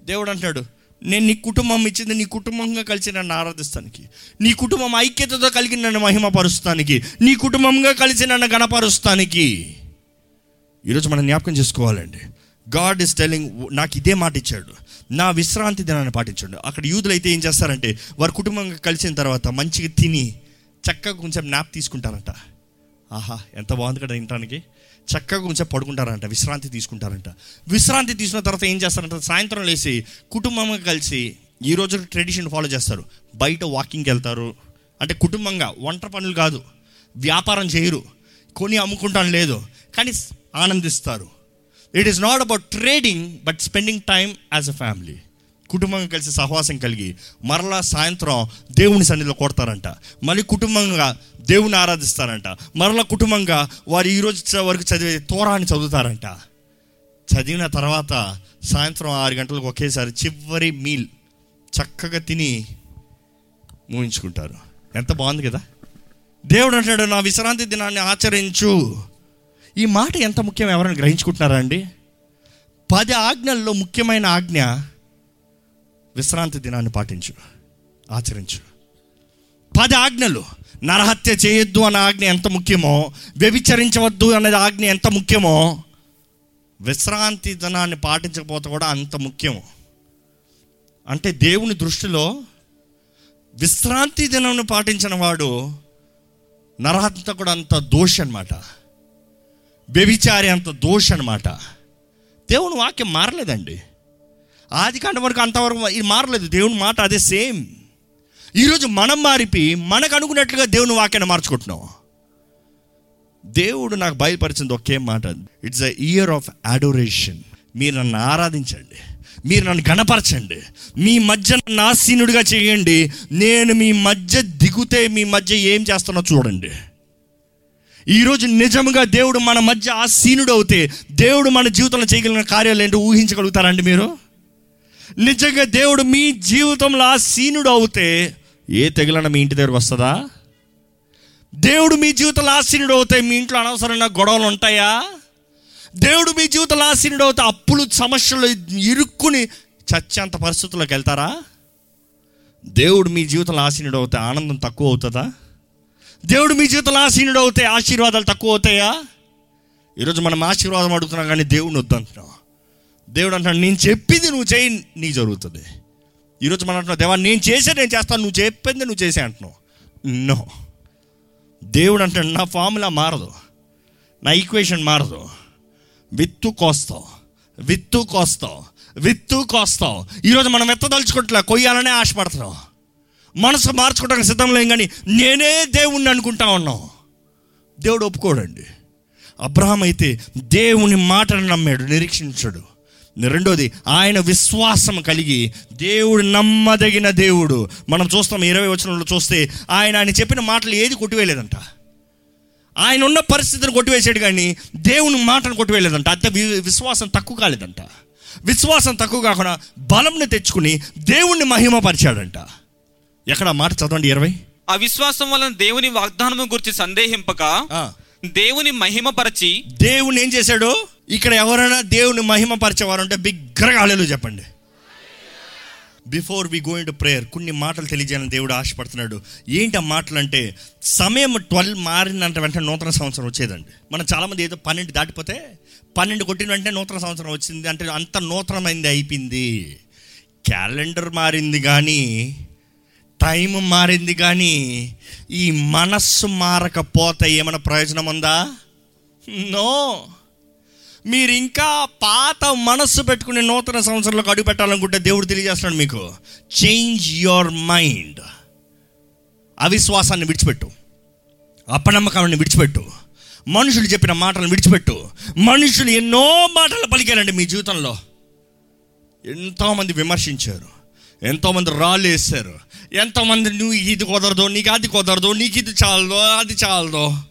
దేవుడు 0.00 0.30
అంటాడు 0.30 0.62
నేను 1.02 1.26
నీ 1.26 1.34
కుటుంబం 1.34 1.86
ఇచ్చింది 1.86 2.14
నీ 2.14 2.24
కుటుంబంగా 2.24 2.82
కలిసి 2.82 3.12
నన్ను 3.12 3.34
ఆరాధిస్తానికి. 3.34 4.02
నీ 4.40 4.52
కుటుంబం 4.52 4.96
ఐక్యతతో 4.96 5.50
కలిగి 5.50 5.76
నన్ను 5.76 6.00
మహిమపరుస్తానికి. 6.00 7.02
నీ 7.20 7.34
కుటుంబంగా 7.34 7.92
కలిసి 7.92 8.26
నన్ను 8.26 8.46
గణపరుస్తానికి 8.46 9.76
ఈరోజు 10.86 11.08
మనం 11.08 11.26
జ్ఞాపకం 11.26 11.52
చేసుకోవాలండి. 11.52 12.18
గాడ్ 12.76 13.02
ఇస్ 13.02 13.14
టెలింగ్ 13.14 13.68
నాకు 13.72 13.98
ఇదే 13.98 14.14
మాట 14.14 14.36
ఇచ్చాడు. 14.36 14.66
నా 15.10 15.30
విశ్రాంతి 15.30 15.82
దినాన్ని 15.82 16.10
పాటించాడు. 16.10 16.58
అక్కడ 16.64 16.86
యూదులు 16.86 17.12
అయితే 17.12 17.30
ఏం 17.30 17.38
చేస్తారంటే 17.38 17.98
వారి 18.18 18.32
కుటుంబంగా 18.32 18.76
కలిసిన 18.76 19.14
తర్వాత 19.14 19.48
మంచిగా 19.48 19.88
తిని 19.88 20.34
చక్కగా 20.90 21.12
కొంచెం 21.12 21.50
నాప్ 21.50 21.74
తీసుకుంటారంట. 21.74 22.30
ఆహా 23.12 23.38
ఎంత 23.54 23.72
బాగుంది 23.72 24.00
కదా 24.00 24.14
తినడానికి 24.14 24.62
చక్కగా 25.16 25.40
కొంచెం 25.40 25.66
పడుకుంటారంట 25.74 26.26
విశ్రాంతి 26.26 26.68
తీసుకుంటారంట. 26.68 27.28
విశ్రాంతి 27.68 28.14
తీసుకున్న 28.14 28.44
తర్వాత 28.44 28.64
ఏం 28.64 28.76
చేస్తారంట 28.76 29.14
సాయంత్రం 29.14 29.62
లేచి 29.62 30.04
కుటుంబంగా 30.32 30.76
కలిసి 30.76 31.36
ఈ 31.64 31.74
రోజు 31.74 31.96
ట్రెడిషన్ 31.96 32.50
ఫాలో 32.50 32.68
చేస్తారు. 32.68 33.04
బయట 33.34 33.64
వాకింగ్కి 33.64 34.10
వెళ్తారు. 34.10 34.54
అంటే 35.00 35.14
కుటుంబంగా 35.14 35.74
వంట 35.78 36.06
పనులు 36.06 36.34
కాదు. 36.34 36.62
వ్యాపారం 37.16 37.66
చేయరు. 37.66 38.04
కొని 38.56 38.76
అమ్ముకుంటాను 38.76 39.30
లేదు. 39.30 39.66
కానీ 39.96 40.12
ఆనందిస్తారు. 40.54 41.43
It 41.94 42.08
is 42.08 42.20
not 42.20 42.40
about 42.40 42.64
trading 42.64 43.38
but 43.44 43.60
spending 43.60 44.00
time 44.00 44.36
as 44.54 44.70
a 44.70 44.72
family 44.72 45.16
కుటుంబంగా 45.70 46.06
కలిసి 46.06 46.32
సహవాసం 46.32 46.78
కలిగి 46.78 47.16
మరలా 47.44 47.80
సాయంత్రం 47.80 48.48
దేవుని 48.72 49.04
సన్నిధిలో 49.04 49.34
కొడతారంట. 49.34 49.88
మళ్ళీ 50.24 50.42
కుటుంబంగా 50.42 51.18
దేవుని 51.40 51.76
ఆరాధిస్తారంట. 51.76 52.48
మరలా 52.76 53.02
కుటుంబంగా 53.02 53.68
వారు 53.88 54.08
ఈరోజు 54.08 54.56
వరకు 54.56 54.94
చదివే 54.94 55.18
తోరాన్ని 55.18 55.68
చదువుతారంట. 55.68 56.24
చదివిన 57.34 57.66
తర్వాత 57.66 58.40
సాయంత్రం 58.64 59.10
ఆరు 59.10 59.34
గంటలకు 59.34 59.68
ఒకేసారి 59.68 60.10
చివరి 60.10 60.70
మీల్ 60.70 61.06
చక్కగా 61.82 62.18
తిని 62.18 62.66
ముగించుకుంటారు. 63.90 64.54
ఎంత 64.96 65.12
బాగుంది 65.12 65.42
కదా? 65.42 65.60
దేవుడు 66.46 66.76
అంటాడు 66.76 67.02
నా 67.02 67.20
విశ్రాంతి 67.20 67.64
దినాన్ని 67.64 68.00
ఆచరించు. 68.00 69.02
ఈ 69.78 69.84
మాట 69.86 70.16
ఎంత 70.16 70.40
ముఖ్యం 70.40 70.70
ఎవరైనా 70.70 70.98
గ్రహించుకుంటున్నారా 70.98 71.56
అండి? 71.58 71.86
పది 72.92 73.12
ఆజ్ఞల్లో 73.12 73.72
ముఖ్యమైన 73.72 74.26
ఆజ్ఞ 74.26 74.62
విశ్రాంతి 76.16 76.58
దినాన్ని 76.58 76.92
పాటించు 76.92 77.34
ఆచరించు. 78.12 78.58
పది 79.80 79.94
ఆజ్ఞలు 79.94 80.44
నరహత్య 80.84 81.32
చేయొద్దు 81.32 81.80
అన్న 81.80 81.96
ఆజ్ఞ 81.96 82.24
ఎంత 82.24 82.48
ముఖ్యమో 82.48 83.12
వ్యభిచరించవద్దు 83.38 84.30
అనేది 84.30 84.56
ఆజ్ఞ 84.56 84.84
ఎంత 84.84 85.08
ముఖ్యమో 85.08 85.82
విశ్రాంతి 86.80 87.54
దినాన్ని 87.54 87.96
పాటించకపోతే 87.96 88.68
కూడా 88.68 88.86
అంత 88.86 89.16
ముఖ్యము. 89.16 89.62
అంటే 91.08 91.32
దేవుని 91.32 91.74
దృష్టిలో 91.74 92.42
విశ్రాంతి 93.54 94.28
దినాన్ని 94.28 94.62
పాటించిన 94.62 95.14
వాడు 95.14 95.72
నరహత్య 96.80 97.32
కూడా 97.32 97.52
అంత 97.52 97.78
దోషి 97.78 98.22
అనమాట 98.22 98.54
వ్యభిచారి 99.90 100.48
అంత 100.48 100.70
దోష 100.70 101.12
అనమాట 101.12 101.48
దేవుని 102.50 102.74
వాక్యం 102.74 103.12
మారలేదండి. 103.12 103.82
ఆది 104.72 104.98
కాండ 104.98 105.18
వరకు 105.18 105.40
అంతవరకు 105.40 105.88
ఇది 105.88 106.02
మారలేదు. 106.02 106.48
దేవుని 106.48 106.74
మాట 106.74 107.00
అదే 107.00 107.18
సేమ్. 107.18 107.66
ఈరోజు 108.56 108.86
మనం 108.86 109.22
మారిపి 109.22 109.74
మనకు 109.74 110.16
అనుకున్నట్లుగా 110.16 110.64
దేవుని 110.64 110.92
వాక్యాన్ని 110.92 111.28
మార్చుకుంటున్నాం. 111.28 111.88
దేవుడు 113.46 113.94
నాకు 113.94 114.14
బయలుపరిచింది 114.14 114.72
ఒకే 114.72 114.98
మాట. 114.98 115.22
It's 115.64 115.82
a 115.82 115.90
year 115.98 116.30
of 116.30 116.50
adoration 116.66 117.38
మీరు 117.76 117.96
నన్ను 117.96 118.18
ఆరాధించండి. 118.18 119.18
మీరు 119.48 119.68
నన్ను 119.68 119.84
గణపరచండి. 119.90 120.60
మీ 121.00 121.18
మధ్య 121.18 121.56
నన్ను 121.56 121.82
ఆసీనుడిగా 121.82 122.40
చేయండి. 122.40 123.12
నేను 123.32 123.74
మీ 123.74 123.92
మధ్య 123.92 124.42
దిగుతే 124.42 125.08
మీ 125.08 125.24
మధ్య 125.24 125.56
ఏం 125.56 125.84
చేస్తానో 125.94 126.22
చూడండి. 126.32 126.70
ఈరోజు 128.08 128.46
నిజంగా 128.46 129.04
దేవుడు 129.04 129.38
మన 129.38 129.58
మధ్య 129.58 129.90
ఆసీనుడు 129.90 130.52
అవుతే 130.52 130.90
దేవుడు 131.10 131.50
మన 131.50 131.68
జీవితంలో 131.68 132.06
చేయగలిగిన 132.14 132.42
కార్యాలు 132.42 132.82
ఏంటో 132.82 132.98
ఊహించగలుగుతారండి 132.98 133.82
మీరు? 133.82 134.18
నిజంగా 135.18 135.64
దేవుడు 135.64 136.02
మీ 136.02 136.32
జీవితంలో 136.32 137.04
ఆసీనుడు 137.04 137.68
అవుతే 137.68 138.36
ఏ 138.70 138.88
తెగులన 138.88 139.26
మీ 139.26 139.40
ఇంటి 139.40 139.54
దగ్గర 139.54 139.70
వస్తుందా? 139.70 140.28
దేవుడు 141.54 141.94
మీ 141.94 142.12
జీవితంలో 142.12 142.50
ఆసీనుడు 142.50 142.94
అవుతే 142.94 143.20
మీ 143.20 143.36
ఇంట్లో 143.36 143.60
అనవసరమైన 143.60 144.06
గొడవలు 144.06 144.44
ఉంటాయా? 144.44 145.04
దేవుడు 145.96 146.30
మీ 146.30 146.46
జీవితంలో 146.48 146.84
ఆసీనుడు 146.84 147.24
అవుతే 147.24 147.42
అప్పులు 147.42 147.90
సమస్యలు 147.92 148.46
ఇరుక్కుని 148.74 149.44
చచ్చేంత 149.94 150.36
పరిస్థితుల్లోకి 150.36 150.94
వెళ్తారా? 150.94 151.36
దేవుడు 152.66 153.08
మీ 153.08 153.24
జీవితంలో 153.24 153.60
ఆసీనుడు 153.60 153.96
అవుతే 153.96 154.18
ఆనందం 154.18 154.56
తక్కువ 154.56 154.86
అవుతుందా? 154.86 155.32
దేవుడు 156.24 156.54
మీ 156.54 156.66
జీవితంలో 156.66 157.00
ఆసీనుడు 157.00 157.38
అవుతే 157.38 157.64
ఆశీర్వాదాలు 157.64 158.24
తక్కువ 158.24 158.50
అవుతాయా? 158.50 159.04
ఈరోజు 159.98 160.20
మనం 160.20 160.44
ఆశీర్వాదం 160.44 160.92
అడుగుతున్నాం 160.92 161.28
కానీ 161.28 161.44
దేవుడిని 161.44 161.80
వద్దంటున్నాం 161.80 162.26
దేవుడు 163.10 163.34
అంటున్నాడు 163.34 163.56
నేను 163.56 163.76
చెప్పింది 163.76 164.26
నువ్వు 164.26 164.54
చేయి 164.54 164.86
నీకు 164.96 165.12
జరుగుతుంది. 165.12 165.64
ఈరోజు 166.42 166.64
మనం 166.64 166.76
అంటున్నావు 166.76 166.98
దేవా 166.98 167.16
నేను 167.16 167.40
చేసే 167.50 167.72
నేను 167.72 167.96
చేస్తాను 167.96 168.22
నువ్వు 168.22 168.44
చెప్పింది 168.44 168.84
నువ్వు 168.84 169.02
చేసే 169.02 169.20
అంటున్నావు. 169.20 169.54
నో. 170.08 170.46
దేవుడు 171.64 172.02
అంటాడు 172.02 172.26
నా 172.26 172.44
ఫార్ములా 172.44 172.88
మారదు. 172.88 173.30
నా 174.24 174.32
ఈక్వేషన్ 174.32 174.84
మారదు. 174.84 175.28
విత్తు 176.12 176.48
కోస్తావు 176.48 177.04
విత్తు 177.58 178.06
కోస్తావు 178.10 178.64
విత్తు 179.00 179.46
కోస్తావు. 179.50 180.06
ఈరోజు 180.26 180.48
మనం 180.48 180.70
ఎత్తదలుచుకుంటున్నా 180.70 181.40
కొయ్యాలనే 181.40 181.90
ఆశపడుతున్నాం 181.90 182.56
మనసు 183.36 183.70
మార్చుకోవడానికి 183.70 184.28
సిద్ధం 184.28 184.54
లేం 184.54 184.68
కానీ 184.68 184.90
నేనే 185.06 185.66
దేవుణ్ణి 185.66 186.10
అనుకుంటా 186.10 186.46
ఉన్నాం. 186.46 186.80
దేవుడు 187.80 188.06
ఒప్పుకోడండి. 188.06 188.62
అబ్రహం 189.40 189.82
అయితే 189.82 190.20
దేవుని 190.36 190.96
మాటను 190.96 191.40
నమ్మాడు 191.40 191.82
నిరీక్షించాడు. 191.82 192.62
రెండోది 193.28 193.72
ఆయన 193.86 194.18
విశ్వాసం 194.18 195.02
కలిగి 195.02 195.52
దేవుడు 195.72 196.22
నమ్మదగిన 196.22 197.10
దేవుడు. 197.10 197.68
మనం 197.88 198.08
చూస్తాం 198.16 198.44
ఇరవై 198.44 198.66
వచనంలో 198.66 199.06
చూస్తే 199.14 199.50
ఆయన 199.70 199.96
ఆయన 199.96 200.08
చెప్పిన 200.08 200.40
మాటలు 200.40 200.74
ఏది 200.74 200.94
కొట్టివేయలేదంట. 200.94 201.56
ఆయన 202.78 203.04
ఉన్న 203.04 203.20
పరిస్థితిని 203.20 203.72
కొట్టివేసాడు 203.72 204.18
కానీ 204.18 204.56
దేవుని 204.76 205.24
మాటను 205.24 205.54
కొట్టివేయలేదంట. 205.54 206.08
అంత 206.08 206.26
విశ్వాసం 206.60 207.08
తక్కువ 207.08 207.36
కాలేదంట. 207.36 207.80
విశ్వాసం 208.44 208.94
తక్కువ 208.94 209.20
కాకుండా 209.20 209.58
బలంని 209.78 210.26
తెచ్చుకుని 210.26 210.82
దేవుణ్ణి 210.98 211.44
మహిమపరిచాడంట. 211.44 212.38
ఎక్కడ? 213.28 213.50
మాట 213.50 213.72
చదవండి 213.72 214.08
ఇరవై. 214.08 214.34
అవిశ్వాసం 214.68 215.30
వలన 215.30 215.54
దేవుని 215.54 215.88
వాగ్దానము 215.88 216.42
గురించి 216.42 216.72
సందేహింపక 216.72 217.40
దేవుని 218.24 218.70
మహిమపరచి 218.70 219.64
దేవుని 219.82 220.22
ఏం 220.22 220.32
చేశాడు? 220.32 220.86
ఇక్కడ 221.08 221.34
ఎవరైనా 221.34 221.80
దేవుని 221.80 222.20
మహిమపరిచేవారు 222.20 223.00
అంటే 223.00 223.16
బిగ్గరగా 223.16 223.80
అలెలు 223.80 224.02
చెప్పండి. 224.02 224.42
Before 226.06 226.48
we 226.48 226.60
going 226.60 226.86
to 226.86 226.92
prayer 226.92 227.24
కొన్ని 227.24 227.52
మాటలు 227.52 227.86
తెలియజేయాలని 227.86 228.30
దేవుడు 228.30 228.52
ఆశపడుతున్నాడు. 228.52 229.22
ఏంటి 229.48 229.76
ఆ 229.76 229.80
మాటలు 229.80 230.18
అంటే 230.18 230.56
సమయం 230.82 231.36
ట్వెల్వ్ 231.38 231.78
మారినంత 231.78 232.38
వెంటనే 232.38 232.66
నూతన 232.66 232.90
సంవత్సరం 232.90 233.26
వచ్చేదండి. 233.26 233.68
మనం 233.92 234.06
చాలామంది 234.14 234.42
ఏదో 234.42 234.56
పన్నెండు 234.56 234.92
దాటిపోతే 234.92 235.58
పన్నెండు 235.96 236.24
కొట్టిన 236.24 236.50
వెంటనే 236.50 236.70
నూతన 236.70 236.98
సంవత్సరం 236.98 237.30
వచ్చింది 237.32 237.68
అంటే 237.68 237.86
అంత 237.86 238.18
నూతనమైంది 238.18 238.88
అయిపోయింది. 238.88 239.76
క్యాలెండర్ 240.46 241.10
మారింది 241.10 241.60
కానీ 241.60 242.36
టైం 243.20 243.70
మారింది 243.70 244.14
కానీ 244.14 244.96
ఈ 245.30 245.50
మనస్సు 245.50 246.26
మారకపోతే 246.26 247.32
ఏమైనా 247.32 247.58
ప్రయోజనం 247.58 248.06
ఉందా? 248.06 248.52
నో. 249.28 250.06
మీరు 251.06 251.32
ఇంకా 251.32 251.84
పాత 252.02 252.54
మనస్సు 252.56 253.02
పెట్టుకుని 253.02 253.42
నూతన 253.42 253.80
సంవత్సరంలోకి 253.80 254.30
అడుగు 254.30 254.44
పెట్టాలనుకుంటే 254.44 254.98
దేవుడు 254.98 255.26
తెలియజేస్తున్నాడు 255.26 255.76
మీకు. 255.76 256.14
చేంజ్ 256.64 257.08
యువర్ 257.08 257.50
మైండ్ 257.50 258.20
అవిశ్వాసాన్ని 259.58 260.26
విడిచిపెట్టు. 260.26 260.70
అపనమ్మకాన్ని 261.68 262.36
విడిచిపెట్టు. 262.36 262.84
మనుషులు 263.48 263.84
చెప్పిన 263.84 264.12
మాటలను 264.12 264.48
విడిచిపెట్టు. 264.48 265.10
మనుషులు 265.36 265.90
ఎన్నో 265.90 266.46
మాటలు 266.46 266.86
పలికారండి 266.86 267.32
మీ 267.32 267.46
జీవితంలో. 267.46 267.98
ఎంతోమంది 269.26 269.92
విమర్శించారు. 269.92 270.74
ఎంతోమంది 271.26 271.70
రాళ్ళు 271.70 272.08
వేశారు. 272.08 272.63
ఎంతోమంది 272.94 273.50
నువ్వు 273.50 273.72
ఇది 273.72 274.04
కుదరదు 274.04 274.46
నీకు 274.46 274.70
అది 274.70 274.88
కుదరదు 274.88 275.32
నీకు 275.32 275.58
ఇది 275.58 275.70
చాలదో 275.70 276.16
అది 276.16 276.52
చాలదో. 276.52 277.22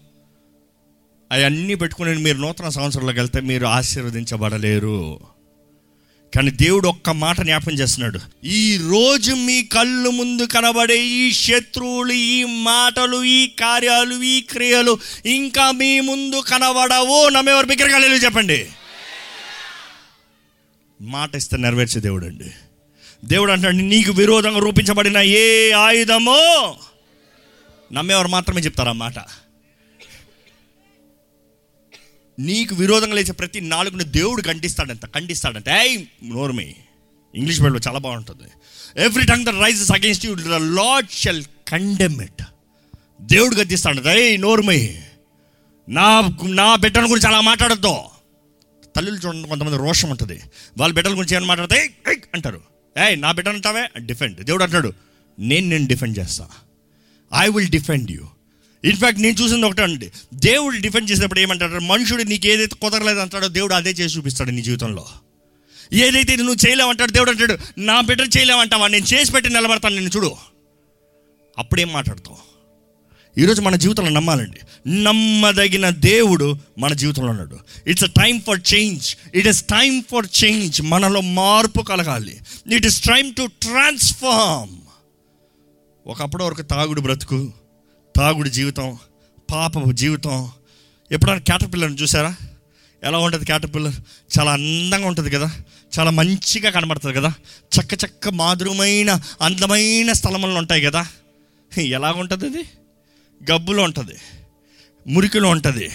అవన్నీ 1.32 1.75
పెట్టుకుని 1.75 2.17
మీరు 2.17 2.38
నూతన 2.38 2.70
సంవత్సరంలోకి 2.70 3.20
వెళ్తే 3.20 3.41
మీరు 3.41 3.65
ఆశీర్వదించబడలేరు. 3.65 5.20
కానీ 6.36 6.51
దేవుడు 6.51 6.88
ఒక్క 6.88 7.10
మాట 7.10 7.41
జ్ఞాపం 7.41 7.74
చేస్తున్నాడు. 7.74 8.20
ఈ 8.43 8.77
రోజు 8.77 9.34
మీ 9.34 9.63
కళ్ళు 9.63 10.10
ముందు 10.10 10.46
కనబడే 10.46 11.05
ఈ 11.05 11.32
శత్రువులు 11.32 12.13
ఈ 12.13 12.43
మాటలు 12.43 13.24
ఈ 13.24 13.48
కార్యాలు 13.48 14.24
ఈ 14.24 14.41
క్రియలు 14.41 15.00
ఇంకా 15.25 15.72
మీ 15.72 16.00
ముందు 16.00 16.43
కనబడవు 16.48 17.29
నమ్మేవారు. 17.29 17.65
బిగ్గరగా 17.65 17.98
చెప్పండి. 17.98 18.67
మాట 21.01 21.36
ఇస్తే 21.36 21.58
నెరవేర్చే 21.58 22.01
దేవుడు 22.01 22.25
అండి. 22.25 22.51
దేవుడు 23.24 23.51
అంటాడు 23.51 23.75
నీకు 23.75 24.12
విరోధంగా 24.12 24.60
రూపించబడిన 24.60 25.18
ఏ 25.18 25.72
ఆయుధమో 25.72 26.75
నమ్మేవారు 27.94 28.27
మాత్రమే 28.27 28.62
చెప్తారు 28.62 28.89
ఆ 28.89 28.92
మాట. 28.92 29.20
నీకు 32.39 32.75
విరోధంగా 32.75 33.13
లేచే 33.13 33.32
ప్రతి 33.32 33.62
నాలుగుని 33.62 34.03
దేవుడు 34.03 34.42
ఖండిస్తాడంట 34.42 35.06
ఖండిస్తాడంట. 35.06 35.70
ఏయ్ 35.70 36.06
నోర్మి 36.24 36.75
ఇంగ్లీష్ 37.36 37.60
బైబిల్లో 37.60 37.80
చాలా 37.88 38.00
బాగుంటుంది. 38.00 38.50
Every 39.03 39.25
tongue 39.25 39.46
the 39.46 39.50
rises 39.50 39.92
against 39.92 40.25
you 40.25 40.36
the 40.36 40.48
lord 40.48 41.10
shall 41.12 41.44
condemn 41.68 42.22
it 42.22 42.44
దేవుడు 43.22 43.56
గద్దిస్తాడంట 43.56 44.08
ఏయ్ 44.08 44.42
నోర్మి 44.42 45.01
నా 45.89 46.32
నా 46.44 46.75
బిడ్డను 46.75 47.08
గురించి 47.08 47.27
అలా 47.27 47.42
మాట్లాడద్దు. 47.42 47.96
తల్లులు 48.96 49.18
చూడండి 49.18 49.48
కొంతమంది 49.48 49.77
రోషం 49.77 50.10
ఉంటుంది. 50.10 50.42
వాళ్ళ 50.77 50.94
బిడ్డల 50.94 51.12
గురించి 51.12 51.36
ఏమైనా 51.36 51.48
మాట్లాడితే 51.48 51.94
అంటారు. 52.34 52.73
ఏయ్ 52.98 53.22
నా 53.22 53.32
బిడ్డ 53.32 53.50
అంటావే? 53.50 53.90
డిఫెండ్ 54.00 54.44
దేవుడు 54.44 54.64
అంటాడు 54.64 54.94
నేను 55.40 55.68
నేను 55.68 55.88
డిఫెండ్ 55.88 56.20
చేస్తా. 56.20 56.50
I 57.40 57.50
will 57.50 57.70
defend 57.70 58.12
you 58.12 58.22
in fact 58.84 59.22
నేను 59.22 59.44
చూసింది 59.44 59.66
ఒకటే 59.66 59.84
అండి. 59.84 60.12
దేవుడు 60.34 60.78
డిఫెండ్ 60.78 61.12
చేసినప్పుడు 61.12 61.40
ఏమంటాడు? 61.40 61.74
మనుషుడు 61.74 62.24
నీకు 62.24 62.48
ఏదైతే 62.48 62.76
కుదరలేదు 62.76 63.20
అంటాడో 63.20 63.48
దేవుడు 63.48 63.74
అదే 63.74 63.90
చేసి 63.90 64.18
చూపిస్తాడు 64.18 64.52
నీ 64.52 64.62
జీవితంలో. 64.62 65.06
ఏదైతే 65.94 66.36
నువ్వు 66.36 66.68
చేయలేమంటాడు 66.68 67.12
దేవుడు 67.12 67.32
అంటాడు 67.32 67.58
నా 67.78 68.02
బిడ్డ 68.02 68.22
చేయలేమంటావా 68.22 68.88
నేను 68.88 69.06
చేసి 69.06 69.32
పెట్టి 69.32 69.54
నిలబడతాను 69.54 69.96
నేను 69.96 70.10
చూడు. 70.16 70.36
అప్పుడేం 71.58 71.94
మాట్లాడతావు? 71.94 72.52
ఈరోజు 73.38 73.62
మన 73.62 73.75
జీవితంలో 73.75 74.10
నమ్మాలండి. 74.10 74.60
నమ్మదగిన 75.04 75.90
దేవుడు 75.90 76.58
మన 76.80 76.94
జీవితంలో 76.94 77.30
ఉన్నాడు. 77.30 77.60
It's 77.88 78.04
a 78.04 78.08
time 78.08 78.42
for 78.42 78.60
change 78.74 79.16
it 79.36 79.48
is 79.48 79.63
time 79.63 80.04
for 80.12 80.28
change 80.44 80.82
మనలో 80.82 81.22
మార్పు 81.22 81.82
కలగాలి. 81.82 82.40
It 82.75 82.86
is 82.86 83.02
time 83.02 83.36
to 83.36 83.50
transform 83.62 84.75
ఒకప్పుడు 86.08 86.44
వరకు 86.44 86.62
తాగుడు 86.62 87.02
బ్రతుకు 87.02 87.54
తాగుడు 88.16 88.50
జీవితం 88.50 88.98
పాప 89.52 89.92
జీవితం. 89.92 90.52
ఎప్పుడైనా 91.12 91.40
క్యాటర్ 91.40 91.74
పిల్లర్ని 91.74 91.98
చూసారా? 91.98 92.36
ఎలా 93.04 93.18
ఉంటుంది 93.18 93.46
క్యాటర్ 93.46 93.74
పిల్లర్ 93.75 93.96
చాలా 94.40 94.54
అందంగా 94.54 95.08
ఉంటుంది 95.08 95.30
కదా? 95.30 95.52
చాలా 96.00 96.12
మంచిగా 96.12 96.70
కనబడుతుంది 96.70 97.16
కదా? 97.16 97.34
చక్క 97.60 98.06
చక్క 98.06 98.30
మాధురమైన 98.30 99.22
అందమైన 99.42 100.13
స్థలములు 100.13 100.52
ఉంటాయి 100.52 100.82
కదా? 100.82 101.08
ఎలాగుంటుంది 101.78 102.46
అది? 102.46 102.66
గబ్బులో 103.52 103.84
ఉంటుంది 103.84 104.18
మురికిలో 105.08 105.50
ఉంటుంది 105.50 105.90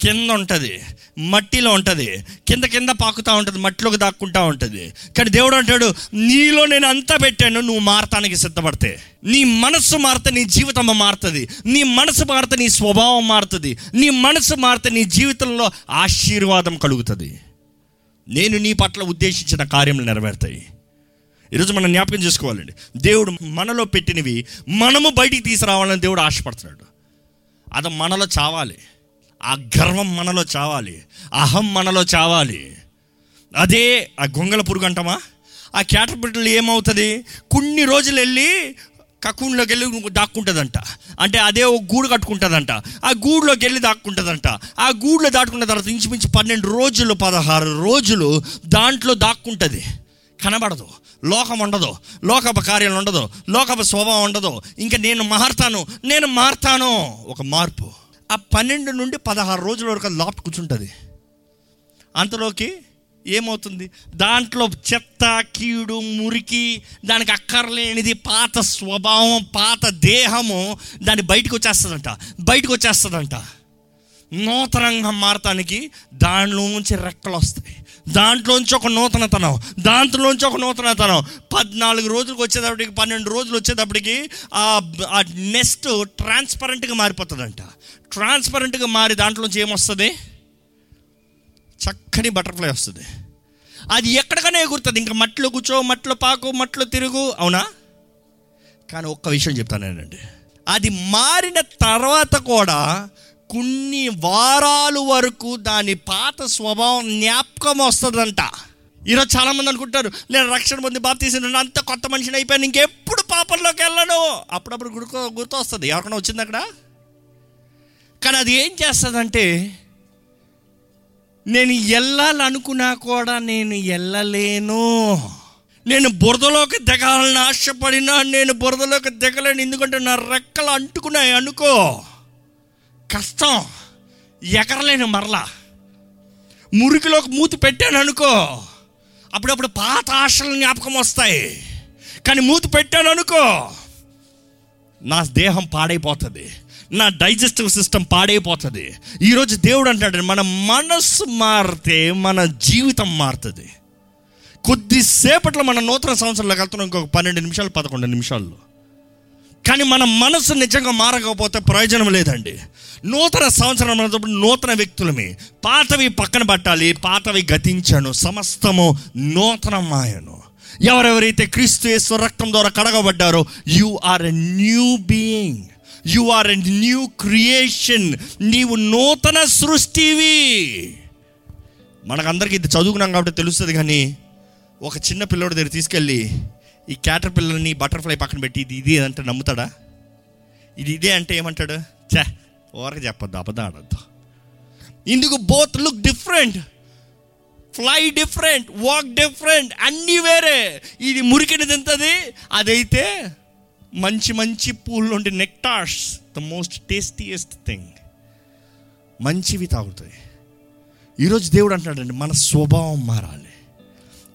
కింద 0.00 0.30
ఉంటుంది 0.30 0.80
మట్టిలో 1.18 1.70
ఉంటుంది 1.72 2.24
కింద 2.48 2.64
కింద 2.64 2.88
పాకుతూ 2.88 3.34
ఉంటుంది 3.34 3.58
మట్టిలోకి 3.58 3.96
దాక్కుంటా 3.96 4.42
ఉంటుంది. 4.42 4.92
కానీ 5.18 5.30
దేవుడు 5.30 5.56
అంటాడు 5.56 5.94
నీలో 6.14 6.66
నేను 6.66 6.86
అంతా 6.86 7.16
పెట్టాను 7.16 7.60
నువ్వు 7.60 7.80
మారటానికి 7.80 8.36
సిద్ధపడితే. 8.36 9.02
నీ 9.24 9.44
మనస్సు 9.44 9.96
మారితే 9.96 10.30
నీ 10.30 10.44
జీవితం 10.44 10.86
మారుతుంది 10.86 11.48
నీ 11.66 11.82
మనసు 11.82 12.24
మారితే 12.24 12.56
నీ 12.56 12.68
స్వభావం 12.68 13.28
మారుతుంది 13.28 13.78
నీ 13.94 14.10
మనసు 14.10 14.54
మారితే 14.54 14.90
నీ 14.90 15.04
జీవితంలో 15.04 15.70
ఆశీర్వాదం 15.90 16.76
కలుగుతుంది. 16.76 17.40
నేను 18.28 18.58
నీ 18.58 18.72
పట్ల 18.72 19.02
ఉద్దేశించిన 19.02 19.64
కార్యములు 19.64 20.04
నెరవేరుతాయి. 20.04 20.66
ఈరోజు 21.54 21.72
మనం 21.72 21.92
జ్ఞాపకం 21.92 22.16
చేసుకోవాలండి. 22.16 22.72
దేవుడు 22.96 23.32
మనలో 23.42 23.84
పెట్టినవి 23.84 24.46
మనము 24.68 25.10
బయటికి 25.10 25.42
తీసుకురావాలని 25.42 26.00
దేవుడు 26.00 26.20
ఆశపడుతున్నాడు. 26.20 26.84
అది 27.72 27.88
మనలో 27.88 28.26
చావాలి. 28.38 28.78
ఆ 29.42 29.54
గర్వం 29.54 30.16
మనలో 30.16 30.44
చావాలి. 30.56 31.02
అహం 31.34 31.74
మనలో 31.74 32.02
చావాలి. 32.02 32.76
అదే 33.56 34.10
ఆ 34.20 34.24
గొంగల 34.24 34.60
పురుగు 34.60 34.84
అంటామా? 34.84 35.20
ఆ 35.74 35.82
క్యాటర్పిటల్ 35.82 36.48
ఏమవుతుంది? 36.48 37.24
కొన్ని 37.50 37.84
రోజులు 37.84 38.20
వెళ్ళి 38.20 38.74
కక్కున్లోకి 39.24 39.74
వెళ్ళి 39.74 40.10
దాక్కుంటుందంట. 40.10 40.78
అంటే 41.20 41.38
అదే 41.38 41.62
ఒక 41.62 41.82
గూడు 41.82 42.08
కట్టుకుంటుందంట. 42.08 42.70
ఆ 43.04 43.10
గూడులోకి 43.26 43.64
వెళ్ళి 43.64 43.80
దాక్కుంటుందంట. 43.80 44.46
ఆ 44.78 44.88
గూడులో 44.88 45.30
దాటుకున్న 45.30 45.64
తర్వాత 45.64 45.88
ఇంచుమించు 45.88 46.28
పన్నెండు 46.28 46.66
రోజులు 46.66 47.14
పదహారు 47.14 47.84
రోజులు 47.84 48.42
దాంట్లో 48.66 49.14
దాక్కుంటుంది. 49.14 49.84
కనబడదు. 50.44 50.88
లోకం 51.24 51.58
ఉండదు. 51.58 51.96
లోకపు 52.24 52.60
కార్యాలు 52.60 52.94
ఉండదు. 52.94 53.28
లోకపు 53.48 53.82
స్వభావం 53.82 54.22
ఉండదు. 54.22 54.62
ఇంకా 54.78 54.98
నేను 54.98 55.22
మారుతాను. 55.22 55.86
నేను 56.04 56.26
మారుతాను. 56.26 57.24
ఒక 57.28 57.42
మార్పు. 57.42 57.90
ఆ 58.32 58.34
పన్నెండు 58.34 58.90
నుండి 58.90 59.18
పదహారు 59.18 59.62
రోజుల 59.62 59.90
వరకు 59.90 60.06
లాప్ట్ 60.06 60.40
కూర్చుంటుంది. 60.40 60.90
అంతలోకి 62.16 62.72
ఏమవుతుంది? 63.26 63.90
దాంట్లో 64.14 64.68
చెత్త 64.94 65.44
కీడు 65.56 66.00
మురికి 66.00 66.82
దానికి 67.04 67.32
అక్కర్లేనిది 67.32 68.12
పాత 68.12 68.58
స్వభావం 68.58 69.46
పాత 69.56 69.88
దేహము 69.88 70.78
దాన్ని 71.02 71.26
బయటకు 71.26 71.56
వచ్చేస్తుందంట. 71.56 72.18
బయటకు 72.40 72.72
వచ్చేస్తుందంట. 72.72 73.34
నూతనంగా 74.32 75.10
మారటానికి 75.10 75.90
దాంట్లోంచి 76.14 76.96
రెక్కలు 76.96 77.36
వస్తాయి. 77.36 77.76
దాంట్లోంచి 78.08 78.74
ఒక 78.74 78.86
నూతనతనం. 78.86 79.62
దాంట్లోంచి 79.78 80.46
ఒక 80.46 80.56
నూతనతనం. 80.56 81.24
పద్నాలుగు 81.52 82.08
రోజులకు 82.08 82.42
వచ్చేటప్పటికి 82.42 82.90
పన్నెండు 82.90 83.30
రోజులు 83.30 83.56
వచ్చేటప్పటికి 83.56 84.30
ఆ 84.54 84.80
నెస్ట్ 85.34 86.04
ట్రాన్స్పరెంట్గా 86.04 86.94
మారిపోతుందంట. 86.94 87.62
ట్రాన్స్పరెంట్గా 88.12 88.86
మారి 88.86 89.14
దాంట్లోంచి 89.14 89.60
ఏమొస్తుంది? 89.60 90.08
చక్కని 91.90 92.28
బటర్ఫ్లై 92.28 92.70
వస్తుంది. 92.70 93.00
అది 93.92 94.10
ఎక్కడికనే 94.10 94.62
ఎగురుతుంది. 94.62 95.00
ఇంకా 95.00 95.12
మట్లో 95.12 95.48
కూర్చో 95.48 95.82
మట్లో 95.82 96.14
పాకు 96.14 96.50
మట్లో 96.50 96.84
తిరుగు. 96.84 97.34
అవునా? 97.38 97.66
కానీ 98.92 99.06
ఒక్క 99.06 99.28
విషయం 99.28 99.54
చెప్తాను 99.54 99.86
నేనండి. 99.86 100.18
అది 100.68 100.88
మారిన 100.88 101.60
తర్వాత 101.60 102.36
కూడా 102.36 103.08
కొన్ని 103.50 104.08
వారాలు 104.08 105.00
వరకు 105.00 105.56
దాని 105.56 105.94
పాత 105.94 106.44
స్వభావం 106.44 107.20
జ్ఞాపకం 107.20 107.78
వస్తుందంట. 107.78 108.40
ఈరోజు 109.08 109.38
చాలామంది 109.38 109.68
అనుకుంటారు 109.68 110.12
నేను 110.30 110.54
రక్షణ 110.54 110.80
పొంది 110.80 110.98
బాప్ 110.98 111.20
తీసిన 111.20 111.56
అంత 111.56 111.80
కొత్త 111.80 112.06
మనిషిని 112.06 112.36
అయిపోయాను 112.36 112.64
ఇంకెప్పుడు 112.64 113.22
పాపంలోకి 113.22 113.82
వెళ్ళను. 113.82 114.44
అప్పుడప్పుడు 114.52 114.88
గుర్తు 114.88 115.16
గుర్తు 115.16 115.56
వస్తుంది 115.56 115.88
ఎవరికైనా 115.88 116.16
వచ్చింది 116.16 116.42
అక్కడ? 116.42 116.62
కానీ 118.24 118.36
అది 118.36 118.52
ఏం 118.52 118.70
చేస్తుందంటే 118.82 119.78
నేను 121.46 121.72
వెళ్ళాలనుకున్నా 121.72 122.94
కూడా 122.94 123.38
నేను 123.38 123.74
వెళ్ళలేను 123.74 124.84
నేను 125.86 126.08
బురదలోకి 126.08 126.78
దిగాలని 126.84 127.38
ఆశపడినా 127.38 128.22
నేను 128.22 128.52
బురదలోకి 128.52 129.10
దిగలేను 129.10 129.60
ఎందుకంటే 129.60 129.98
నా 129.98 130.14
రెక్కలు 130.14 130.70
అంటుకున్నాయి 130.70 131.32
అనుకో. 131.32 132.04
కష్టం. 133.16 133.64
ఎగరలేను 134.44 135.06
మరలా. 135.06 135.48
మురికిలోకి 136.74 137.30
మూతి 137.30 137.56
పెట్టాను 137.56 137.98
అనుకో 137.98 138.62
అప్పుడప్పుడు 139.34 139.66
పాత 139.66 140.10
ఆశలు 140.10 140.54
జ్ఞాపకం 140.54 140.94
వస్తాయి. 140.94 141.66
కానీ 142.26 142.40
మూతి 142.40 142.68
పెట్టాను 142.68 143.10
అనుకో 143.10 143.70
నా 145.02 145.24
దేహం 145.24 145.64
పాడైపోతుంది. 145.64 146.50
నా 146.92 147.08
డైజెస్టివ్ 147.08 147.70
సిస్టమ్ 147.70 148.04
పాడైపోతుంది. 148.12 148.96
ఈరోజు 149.22 149.56
దేవుడు 149.56 149.90
అంటాడు 149.90 150.22
మన 150.22 150.40
మనస్సు 150.40 151.24
మారితే 151.24 152.12
మన 152.12 152.44
జీవితం 152.44 153.18
మారుతుంది. 153.18 153.70
కొద్దిసేపట్లో 154.64 155.62
మన 155.62 155.80
నూతన 155.80 156.12
సంవత్సరంలోకి 156.12 156.60
వెళ్తున్నాం 156.60 156.86
ఇంకొక 156.86 157.08
పన్నెండు 157.08 157.40
నిమిషాలు 157.40 157.68
పదకొండు 157.68 158.06
నిమిషాల్లో. 158.06 158.56
కానీ 159.66 159.84
మన 159.84 160.04
మనసు 160.04 160.52
నిజంగా 160.54 160.90
మారకపోతే 160.90 161.58
ప్రయోజనం 161.58 162.12
లేదండి. 162.12 162.54
నూతన 163.04 163.48
సంవత్సరం 163.48 163.90
అన్నప్పుడు 163.90 164.30
నూతన 164.30 164.72
వ్యక్తులమే. 164.72 165.36
పాతవి 165.64 166.08
పక్కన 166.08 166.42
పట్టాలి 166.42 166.92
పాతవి 166.92 167.46
గతించను 167.52 168.12
సమస్తము 168.12 168.96
నూతనమాయను. 169.16 170.36
ఎవరెవరైతే 170.82 171.46
క్రీస్తు 171.46 171.88
యేసు 171.88 172.14
రక్తం 172.14 172.52
ద్వారా 172.52 172.68
కడగబడ్డారో 172.68 173.46
you 173.68 173.98
are 174.04 174.22
a 174.22 174.30
new 174.30 174.96
being 174.96 175.64
you 176.06 176.28
are 176.28 176.48
a 176.48 176.54
new 176.54 177.06
creation 177.20 178.16
నీవు 178.40 178.74
నూతన 178.74 179.44
సృష్టివి. 179.44 180.96
మనకందరికీ 182.06 182.54
ఇది 182.54 182.68
చదువుకున్నాం 182.68 183.12
కాబట్టి 183.12 183.32
తెలుస్తుంది 183.32 183.72
కానీ 183.72 184.16
ఒక 184.82 184.96
చిన్న 184.96 185.24
పిల్లోడి 185.24 185.54
దగ్గర 185.54 185.68
తీసుకెళ్ళి 185.68 186.32
ఈ 186.88 186.94
క్యాటర్ 186.94 187.36
పిల్లల్ని 187.36 187.72
బటర్ఫ్లై 187.72 188.16
పక్కన 188.16 188.38
పెట్టి 188.38 188.60
ఇది 188.60 188.74
ఇది 188.74 188.98
అంటే 188.98 189.22
నమ్ముతాడా? 189.22 189.70
ఇది 190.78 190.92
ఇదే 190.92 191.12
అంటే 191.12 191.36
ఏమంటాడు? 191.36 191.72
చే 192.14 192.24
ఓరక 192.74 193.04
చెప్పొద్దు 193.04 193.36
అబద్ధం 193.36 193.64
ఆడద్దు. 193.64 193.98
ఇందుకు 195.06 195.36
both 195.36 195.76
look 195.76 196.00
different 196.00 196.58
fly 197.74 198.10
different 198.10 198.70
walk 198.70 199.06
different 199.06 199.74
అన్నీ 199.80 200.18
వేరే. 200.18 200.82
ఇది 201.00 201.20
మురికిని 201.20 201.66
తింటది 201.66 202.14
అదైతే 202.52 203.26
మంచి 203.94 204.32
మంచి 204.32 204.72
పూలు 204.72 205.08
నుండి 205.08 205.30
nectars 205.30 206.20
the 206.36 206.38
most 206.38 206.82
tastiest 206.90 207.54
thing 207.66 207.88
మంచివి 209.22 209.66
తాగుతాయి. 209.66 210.12
ఈరోజు 211.20 211.50
దేవుడు 211.50 211.74
అంటాడండి 211.74 212.12
మన 212.12 212.32
స్వభావం 212.32 213.06
మారాలి. 213.06 213.54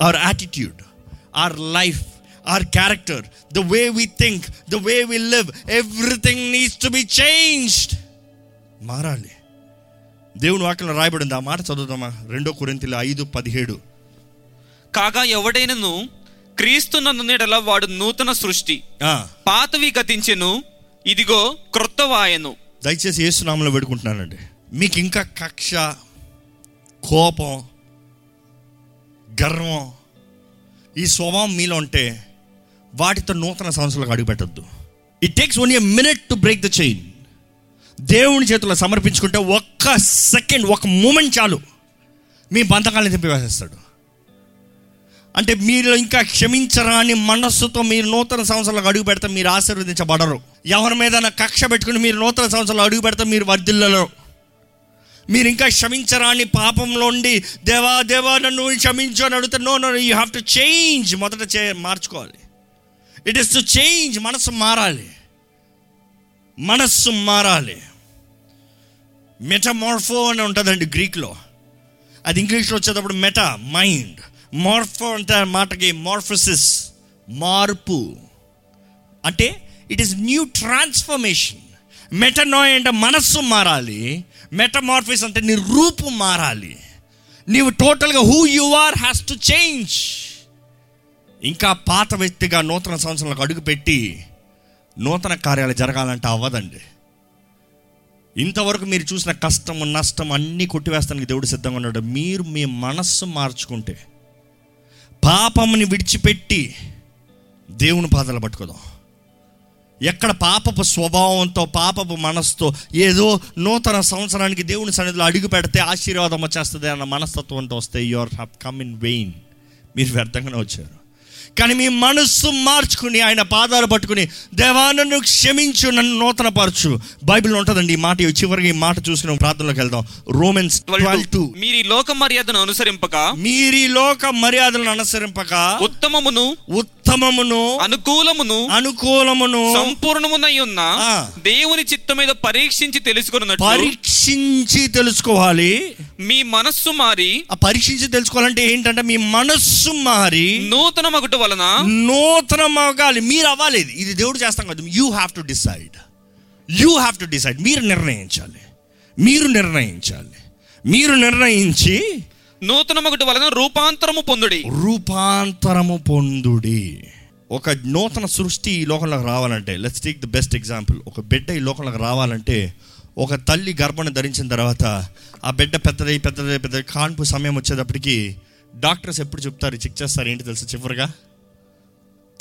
Our 0.02 0.16
attitude 0.16 0.82
our 1.36 1.60
life 1.60 2.13
our 2.48 2.64
character 2.64 3.26
the 3.54 3.60
way 3.60 3.90
we 3.90 4.06
think 4.06 4.46
the 4.70 4.76
way 4.76 5.04
we 5.04 5.18
live 5.18 5.72
everything 5.72 6.52
needs 6.52 6.78
to 6.78 6.88
be 6.88 7.08
changed 7.22 7.94
మారాలి. 8.82 9.32
దేవుని 10.38 10.64
వాక్యంలో 10.64 10.96
రాయబడింది. 10.98 11.36
ఆ 11.36 11.40
మాట 11.40 11.60
చదువుదామా? 11.62 12.10
రెండో 12.30 12.52
కొరింతలు 12.52 12.96
ఐదు 12.96 13.24
పదిహేడు. 13.24 13.80
కాగా 14.96 15.24
ఎవడైనను 15.24 16.10
క్రీస్తు 16.58 16.98
నందునేడల 16.98 17.56
వాడు 17.56 17.86
నూతన 17.86 18.32
సృష్టి. 18.32 18.84
పాతవి 19.48 19.94
గతించెను 20.00 20.64
ఇదిగో 21.06 21.58
క్రొత్త 21.74 22.02
వాయను 22.02 22.56
దయచేసి 22.86 23.24
ఏసునామంలో 23.24 23.72
పెడుకుంటున్నానండి 23.72 24.38
మీకు 24.74 25.00
ఇంకా 25.00 25.22
కక్ష 25.38 25.74
కోపం 27.04 27.56
గర్వం 29.44 29.92
ఈ 30.98 31.06
స్వభావం 31.06 31.56
మీలో 31.56 31.76
ఉంటే 31.76 32.04
వాటితో 32.96 33.34
నూతన 33.34 33.70
సంవత్సరాలకు 33.70 34.12
అడుగుపెట్టద్దు. 34.12 34.64
It 35.24 35.36
takes 35.36 35.60
only 35.60 35.76
a 35.76 35.86
minute 36.00 36.22
to 36.22 36.36
break 36.36 36.62
the 36.62 36.70
chain 36.82 37.00
దేవుని 38.00 38.46
చేతుల్లో 38.46 38.76
సమర్పించుకుంటే 38.76 39.38
ఒక్క 39.38 39.96
సెకండ్ 39.98 40.66
ఒక 40.66 40.88
మూమెంట్ 40.88 41.40
చాలు. 41.40 41.60
మీ 42.52 42.62
బంధకాలను 42.64 43.12
తెంపివేసేస్తాడు 43.12 43.78
అంటే 45.38 45.54
మీరు 45.54 45.92
ఇంకా 45.96 46.22
క్షమించరాని 46.22 47.14
మనస్సుతో 47.14 47.82
మీరు 47.82 48.08
నూతన 48.08 48.44
సంవత్సరాలకు 48.44 48.88
అడుగు 48.88 49.04
పెడితే 49.04 49.28
మీరు 49.28 49.48
ఆశీర్వదించబడరు. 49.48 50.42
ఎవరి 50.66 50.96
మీద 50.96 51.12
కక్ష 51.40 51.64
పెట్టుకుని 51.64 52.00
మీరు 52.00 52.18
నూతన 52.18 52.48
సంవత్సరాలు 52.48 52.82
అడుగు 52.82 53.02
పెడితే 53.02 53.24
మీరు 53.24 53.46
వర్ధిల్లలో 53.46 54.10
మీరు 55.30 55.48
ఇంకా 55.48 55.68
క్షమించరాని 55.68 56.44
పాపంలో 56.44 57.06
ఉండి 57.06 57.44
దేవా 57.64 58.02
దేవా 58.02 58.38
నన్ను 58.38 58.64
క్షమించు 58.76 59.26
అని 59.26 59.36
అడిగితే 59.36 59.58
no 59.58 59.78
no 59.78 59.96
you 59.96 60.14
have 60.14 60.32
to 60.32 60.42
change 60.60 61.16
మొదట 61.16 61.56
చే 61.56 61.74
మార్చుకోవాలి. 61.74 62.40
ఇట్ 63.28 63.38
ఇస్ 63.38 63.54
టు 63.54 63.80
చేంజ్ 63.80 64.20
మనసు 64.20 64.52
మారాలి. 64.52 65.10
మనస్సు 66.60 67.10
మారాలి. 67.10 67.82
మెటమార్ఫో 69.42 70.30
అని 70.30 70.42
ఉంటుందండి 70.42 70.86
గ్రీక్లో 70.86 71.36
అది 72.26 72.40
ఇంగ్లీష్లో 72.40 72.78
వచ్చేటప్పుడు 72.78 73.14
మెటా 73.14 73.56
మైండ్ 73.56 74.20
మార్ఫో 74.54 75.14
అంటే 75.14 75.44
మాటకి 75.44 75.92
మార్ఫసిస్ 75.92 76.88
మార్పు. 77.30 78.16
అంటే 79.26 79.70
ఇట్ 79.92 80.02
ఈస్ 80.02 80.16
న్యూ 80.16 80.44
ట్రాన్స్ఫర్మేషన్ 80.44 81.60
మెటనాయ్ 82.14 82.76
అంటే 82.76 82.92
మనస్సు 82.92 83.40
మారాలి. 83.40 84.26
మెటమార్ఫిస్ 84.54 85.24
అంటే 85.24 85.42
నీ 85.42 85.56
రూపు 85.56 86.10
మారాలి. 86.10 86.78
నీవు 87.50 87.70
టోటల్గా 87.70 88.20
who 88.20 88.46
you 88.46 88.74
are 88.74 88.98
has 88.98 89.28
to 89.28 89.34
change 89.34 89.94
ఇంకా 91.44 91.74
పాత 91.74 92.16
వ్యక్తిగా 92.16 92.62
నూతన 92.62 92.96
సంవత్సరాలకు 92.96 93.42
అడుగుపెట్టి 93.42 94.26
నూతన 95.00 95.34
కార్యాలు 95.34 95.74
జరగాలంటే 95.74 96.28
అవ్వదండి. 96.28 96.80
ఇంతవరకు 98.42 98.86
మీరు 98.86 99.14
చూసిన 99.14 99.32
కష్టం 99.32 99.94
నష్టం 99.94 100.32
అన్నీ 100.32 100.66
కొట్టివేస్తానికి 100.66 101.26
దేవుడు 101.26 101.46
సిద్ధంగా 101.46 101.76
ఉన్నాడు. 101.76 102.00
మీరు 102.00 102.44
మీ 102.44 102.66
మనస్సు 102.66 103.26
మార్చుకుంటే 103.26 104.00
పాపముని 105.24 105.84
విడిచిపెట్టి 105.84 106.76
దేవుని 107.72 108.08
పాదాలు 108.08 108.40
పట్టుకోదాం. 108.40 108.78
ఎక్కడ 110.02 110.32
పాపపు 110.32 110.84
స్వభావంతో 110.84 111.66
పాపపు 111.66 112.16
మనస్సుతో 112.16 112.76
ఏదో 112.94 113.40
నూతన 113.58 114.02
సంవత్సరానికి 114.02 114.64
దేవుని 114.64 114.94
సన్నిధిలో 114.94 115.26
అడుగు 115.26 115.48
పెడితే 115.48 115.80
ఆశీర్వాదం 115.80 116.42
వచ్చేస్తుంది 116.42 116.90
అన్న 116.90 117.04
మనస్తత్వంతో 117.04 117.78
వస్తే 117.78 118.06
your 118.06 118.30
have 118.34 118.64
come 118.64 118.82
in 118.82 119.02
vain 119.02 119.32
మీరు 119.96 120.14
వ్యర్థంగానే 120.14 120.60
వచ్చారు. 120.60 121.03
కానీ 121.60 121.74
మీ 121.74 121.88
మనస్సు 121.88 122.48
మార్చుకుని 122.48 123.22
ఆయన 123.22 123.42
పాదాలు 123.42 123.86
పట్టుకుని 123.86 124.28
దేవా 124.54 124.92
నన్ను 124.92 125.20
క్షమించు 125.20 125.90
నన్ను 125.90 126.20
నూతన 126.20 126.48
పరచు 126.48 127.00
బైబిల్ 127.24 127.54
ఉంటుందండి 127.54 127.94
ఈ 127.94 127.96
మాట 127.96 128.22
చివరికి 128.22 128.70
ఈ 128.70 128.72
మాట 128.72 129.10
చూసుకుని 129.10 129.38
ప్రార్థనలోకి 129.38 129.80
వెళ్దాం. 129.80 130.06
Romans 130.32 130.82
two. 131.34 131.54
మీరు 131.58 131.76
ఈ 131.76 131.84
లోక 131.84 132.12
మర్యాదను 132.12 132.62
అనుసరింపక 132.62 133.16
మీరీ 133.38 133.88
లోక 133.88 134.26
మర్యాదలను 134.26 134.92
అనుసరింపక 134.92 135.80
ఉత్తమమును 135.82 136.58
ఉత్తమమును 136.70 137.78
అనుకూలమును 137.78 138.68
అనుకూలమును 138.68 139.74
సంపూర్ణమునై 139.74 140.60
ఉన్న. 140.60 140.82
దేవుని 141.44 141.82
చిత్తం 141.82 142.18
మీద 142.18 142.28
పరీక్షించి 142.28 143.00
తెలుసుకున్నట్టు 143.00 143.64
పరీక్షించి 143.64 144.88
తెలుసుకోవాలి. 144.88 145.96
మీ 146.20 146.44
మనస్సు 146.44 146.90
మారి 146.90 147.44
ఆ 147.52 147.56
పరీక్షించి 147.56 148.08
తెలుసుకోవాలంటే 148.08 148.74
ఏంటంటే 148.74 149.02
మీ 149.02 149.18
మనస్సు 149.18 149.92
మారి 149.92 150.60
నూతన 150.70 151.08
మగుట 151.36 151.54
వలన 151.54 151.88
నూతనం 151.88 152.78
అవ్వాలి 152.78 153.22
మీరు 153.22 153.48
అవ్వాలి 153.48 153.82
ఇది. 153.82 154.14
దేవుడు 154.14 154.38
చేస్తాం 154.38 154.68
కదా. 154.68 154.84
You 154.88 155.10
have 155.10 155.32
to 155.32 155.42
decide 155.42 155.98
you 156.72 156.98
have 156.98 157.16
to 157.16 157.26
decide 157.26 157.62
మీరు 157.62 157.80
నిర్ణయించాలి. 157.80 158.60
మీరు 159.20 159.48
నిర్ణయించాలి. 159.48 160.30
మీరు 160.86 161.14
నిర్ణయించి 161.14 162.24
నూతన 162.64 163.00
మగుట 163.00 163.24
వలన 163.24 163.48
రూపాంతరము 163.48 164.22
పొందుడి. 164.22 164.64
రూపాంతరము 164.86 165.98
పొందుడి. 166.10 167.04
ఒక 167.52 167.70
నూతన 167.70 168.26
సృష్టి 168.26 168.72
ఈ 168.72 168.86
లోకంలోకి 168.86 169.26
రావాలంటే 169.28 169.78
let's 169.78 170.02
take 170.02 170.20
the 170.20 170.26
best 170.26 170.56
example 170.56 171.00
ఒక 171.08 171.20
బిడ్డ 171.20 171.50
ఈ 171.50 171.60
లోకంలోకి 171.60 171.98
రావాలంటే 171.98 172.74
ఒక 173.18 173.36
తల్లి 173.36 173.78
గర్భాన్ని 173.82 174.14
ధరించిన 174.14 174.48
తర్వాత 174.48 175.06
ఆ 175.46 175.52
బిడ్డ 175.52 175.76
పెద్దదై 175.76 176.18
పెద్దదై 176.18 176.58
పెద్ద 176.58 176.80
కాన్పు 176.80 177.24
సమయం 177.24 177.56
వచ్చేటప్పటికి 177.56 178.36
డాక్టర్స్ 178.76 179.22
ఎప్పుడు 179.22 179.42
చెప్తారు 179.42 179.76
చెక్ 179.76 180.02
చేస్తారు 180.02 180.30
ఏంటి 180.30 180.44
తెలుసు 180.44 180.66
చివరిగా? 180.66 181.12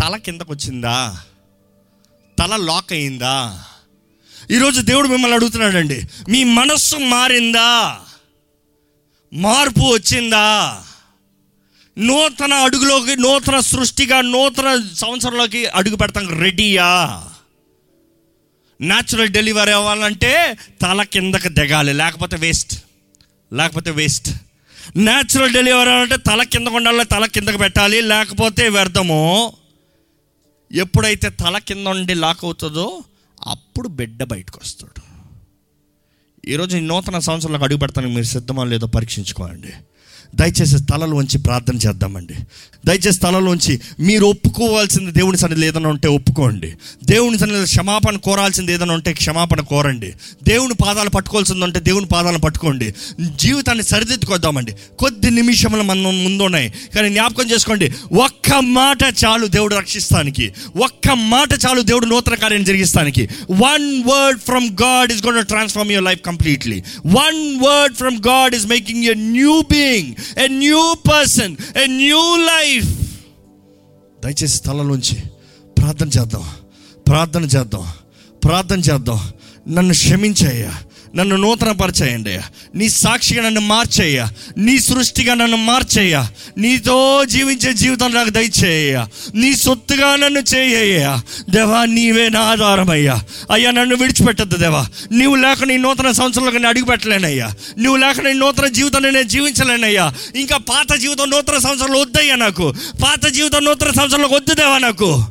తల 0.01 0.17
కిందకు 0.17 0.53
వచ్చిందా? 0.53 1.23
తల 2.39 2.57
లాక్ 2.57 2.93
అయిందా? 2.93 3.65
ఈరోజు 4.51 4.81
దేవుడు 4.81 5.09
మిమ్మల్ని 5.09 5.37
అడుగుతున్నాడండి 5.37 6.03
మీ 6.29 6.45
మనస్సు 6.45 6.97
మారిందా? 6.97 8.01
మార్పు 9.33 9.81
వచ్చిందా? 9.81 10.85
నూతన 11.99 12.55
అడుగులోకి 12.55 13.17
నూతన 13.17 13.61
సృష్టిగా 13.61 14.21
నూతన 14.21 14.89
సంవత్సరంలోకి 14.95 15.67
అడుగు 15.67 15.97
పెడతాం 15.97 16.41
రెడీయా? 16.41 17.23
న్యాచురల్ 18.81 19.29
డెలివరీ 19.29 19.73
అవ్వాలంటే 19.73 20.57
తల 20.83 21.03
కిందకి 21.03 21.49
దిగాలి 21.49 21.93
లేకపోతే 21.93 22.37
వేస్ట్ 22.37 22.85
లేకపోతే 23.53 23.91
వేస్ట్ 23.91 24.31
న్యాచురల్ 24.97 25.53
డెలివరీ 25.53 25.91
అంటే 25.91 26.17
తల 26.17 26.43
కింద 26.43 26.69
ఉండాలి 26.69 27.05
తల 27.05 27.27
కిందకు 27.27 27.59
పెట్టాలి 27.59 28.01
లేకపోతే 28.01 28.69
వ్యర్థము. 28.69 29.53
ఎప్పుడైతే 30.73 31.31
తల 31.31 31.59
కింద 31.59 31.87
ఉండి 31.87 32.15
లాక్ 32.15 32.45
అవుతుందో 32.45 33.03
అప్పుడు 33.47 33.89
బిడ్డ 33.89 34.25
బయటకు 34.25 34.61
వస్తాడు. 34.65 35.03
ఈరోజు 36.49 36.77
ఈ 36.77 36.81
నూతన 36.81 37.19
సంవత్సరంలోకి 37.19 37.65
అడుగు 37.65 37.79
పెడతానికి 37.79 38.15
మీరు 38.15 38.27
సిద్ధమా 38.27 38.65
లేదో 38.65 38.87
పరీక్షించుకోండి. 38.87 39.73
దయచేసి 40.35 40.77
తలలోంచి 40.85 41.39
ప్రార్థన 41.39 41.77
చేద్దామండి. 41.77 42.35
దయచేసి 42.87 43.19
తలలోంచి 43.19 43.81
మీరు 44.01 44.27
ఒప్పుకోవాల్సింది 44.27 45.13
దేవుని 45.13 45.39
సన్నిధి 45.39 45.67
ఏదైనా 45.67 45.89
ఉంటే 45.89 46.09
ఒప్పుకోండి. 46.09 46.73
దేవుని 47.05 47.39
సన్నిధి 47.39 47.65
క్షమాపణ 47.65 48.17
కోరాల్సింది 48.17 48.73
ఏదైనా 48.73 48.95
ఉంటే 48.95 49.13
క్షమాపణ 49.13 49.61
కోరండి. 49.61 50.13
దేవుని 50.43 50.75
పాదాలు 50.75 51.11
పట్టుకోవాల్సింది 51.11 51.65
ఉంటే 51.65 51.81
దేవుని 51.81 52.07
పాదాలను 52.07 52.39
పట్టుకోండి. 52.39 52.95
జీవితాన్ని 53.37 53.85
సరిదిద్దుకొద్దామండి. 53.85 54.73
కొద్ది 54.99 55.31
నిమిషములు 55.31 55.83
మన 55.83 55.99
ముందు 55.99 56.43
ఉన్నాయి 56.43 56.73
కానీ 56.97 57.09
జ్ఞాపకం 57.11 57.51
చేసుకోండి 57.51 57.93
ఒక్క 58.13 58.55
మాట 58.61 58.99
చాలు 59.03 59.47
దేవుడు 59.47 59.75
రక్షిస్తానికి. 59.75 60.53
ఒక్క 60.85 61.13
మాట 61.13 61.49
చాలు 61.53 61.83
దేవుడు 61.83 62.07
నూతన 62.07 62.35
కార్యం 62.35 62.65
జరిగిస్తానికి. 62.65 63.29
One 63.51 64.03
word 64.05 64.41
from 64.41 64.71
God 64.83 65.13
is 65.13 65.27
gonna 65.27 65.47
transform 65.47 65.93
your 65.93 66.05
life 66.05 66.21
completely 66.21 66.83
one 67.07 67.61
word 67.61 67.97
from 67.97 68.19
God 68.29 68.55
is 68.55 68.67
making 68.67 69.05
a 69.05 69.15
new 69.15 69.65
being 69.73 70.15
a 70.39 70.49
new 70.49 70.95
person 70.95 71.57
a 71.85 71.87
new 71.87 72.37
life 72.37 72.89
దయచేసి 74.23 74.49
స్థలంలోంచి 74.49 75.23
ప్రార్థన 75.79 76.09
చేద్దాం. 76.09 76.51
ప్రార్థన 77.09 77.45
చేద్దాం. 77.45 77.89
ప్రార్థన 78.45 78.81
చేద్దాం. 78.81 79.21
నన్ను 79.69 79.93
క్షమించయ్యా. 79.93 80.75
నన్ను 81.17 81.37
నూతనపరచేయండి. 81.37 82.39
నీ 82.75 82.89
సాక్షిగా 82.89 83.43
నన్ను 83.43 83.61
మార్చేయ 83.61 84.27
నీ 84.59 84.79
సృష్టిగా 84.79 85.35
నన్ను 85.35 85.57
మార్చేయ 85.57 86.25
నీతో 86.59 87.25
జీవించే 87.25 87.73
జీవితం 87.73 88.15
నాకు 88.15 88.31
దయచేయ 88.31 89.07
నీ 89.35 89.57
సొత్తుగా 89.57 90.17
నన్ను 90.17 90.41
చేయ 90.41 91.19
దేవా 91.51 91.85
నీవే 91.85 92.29
నా 92.29 92.41
ఆధారమయ్యా. 92.41 93.23
అయ్యా 93.51 93.71
నన్ను 93.71 93.97
విడిచిపెట్టద్దు 93.97 94.57
దేవా. 94.57 94.87
నీవు 95.13 95.35
లేక 95.35 95.65
నీ 95.65 95.77
నూతన 95.77 96.11
సంవత్సరంలో 96.11 96.51
నేను 96.51 96.69
అడుగుపెట్టలేనయ్యా. 96.69 97.55
నువ్వు 97.79 97.97
లేక 97.97 98.21
నీ 98.21 98.33
నూతన 98.33 98.67
జీవితాన్ని 98.67 99.13
నేను 99.13 99.29
జీవించలేనయ్యా. 99.29 100.15
ఇంకా 100.37 100.57
పాత 100.57 100.95
జీవితం 100.95 101.31
నూతన 101.31 101.59
సంవత్సరంలో 101.59 102.01
వద్దయ్యా 102.01 102.35
నాకు. 102.35 102.75
పాత 103.03 103.27
జీవితం 103.27 103.65
నూతన 103.65 103.91
సంవత్సరంలో 103.91 104.29
వద్దు 104.29 104.55
దేవా 104.55 104.79
నాకు. 104.79 105.25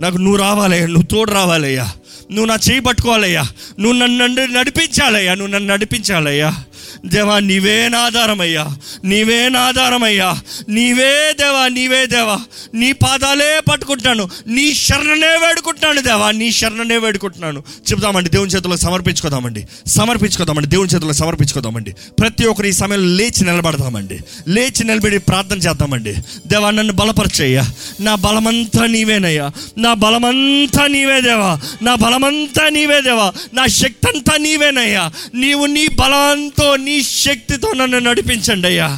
నాకు 0.00 0.16
నువ్వు 0.16 0.36
రావాలయ్యా 0.36 0.86
నువ్వు 0.86 1.02
తోడు 1.02 1.30
రావాలయ్యా. 1.30 1.92
నువ్వు 2.32 2.44
నా 2.44 2.58
చేయి 2.70 2.80
పట్టుకోవాలయ్యా. 2.80 3.46
నువ్వు 3.80 3.98
నన్ను 3.98 4.26
నన్ను 4.26 4.46
నడిపించాలయ్యా. 4.46 5.34
నువ్వు 5.34 5.54
నన్ను 5.54 5.72
నడిపించాలయ్యా. 5.72 6.64
దేవా 7.06 7.38
నీవే 7.38 7.88
నాధారమయ్యా 7.88 8.76
నీవే 9.04 9.48
నాధారమయ్యా 9.48 10.36
నీవే 10.68 11.32
దేవా 11.32 11.68
నీవే 11.68 12.06
దేవా. 12.06 12.38
నీ 12.74 12.92
పాదాలే 12.92 13.60
పట్టుకుంటున్నాను. 13.70 14.28
నీ 14.46 14.74
శరణనే 14.74 15.26
వేడుకుంటున్నాను 15.26 16.00
దేవా. 16.00 16.30
నీ 16.30 16.52
శరణనే 16.52 16.96
వేడుకుంటున్నాను. 16.96 17.62
చెప్దామండి 17.90 18.30
దేవుని 18.30 18.50
చేతుల్లో 18.50 18.76
సమర్పించుకోదామండి. 18.76 19.66
సమర్పించుకోదామండి 19.86 20.68
దేవుని 20.68 20.90
చేతుల్లో 20.90 21.12
సమర్పించుకోదామండి. 21.12 21.92
ప్రతి 22.18 22.46
ఒక్కరు 22.46 22.66
ఈ 22.66 22.72
సమయంలో 22.72 23.16
లేచి 23.16 23.44
నిలబడదామండి. 23.44 24.18
లేచి 24.48 24.84
నిలబడి 24.84 25.18
ప్రార్థన 25.18 25.58
చేద్దామండి. 25.58 26.14
దేవా 26.46 26.70
నన్ను 26.70 26.92
బలపరచయ్యా. 26.92 27.64
నా 28.00 28.14
బలమంతా 28.14 28.86
నీవేనయ్యా. 28.86 29.50
నా 29.78 29.94
బలమంతా 29.94 30.86
నీవే 30.86 31.20
దేవా. 31.20 31.60
నా 31.82 31.94
బలమంతా 31.94 32.68
నీవే 32.68 33.00
దేవా. 33.00 33.32
నా 33.54 33.66
శక్తి 33.66 34.08
అంతా 34.08 34.36
నీవేనయ్యా. 34.36 35.10
నీవు 35.34 35.66
నీ 35.66 35.88
బలంతో 35.88 36.76
నీ 36.82 37.02
శక్తితో 37.02 37.68
నన్ను 37.72 37.98
నడిపించండి 37.98 38.66
అయ్యా. 38.68 38.88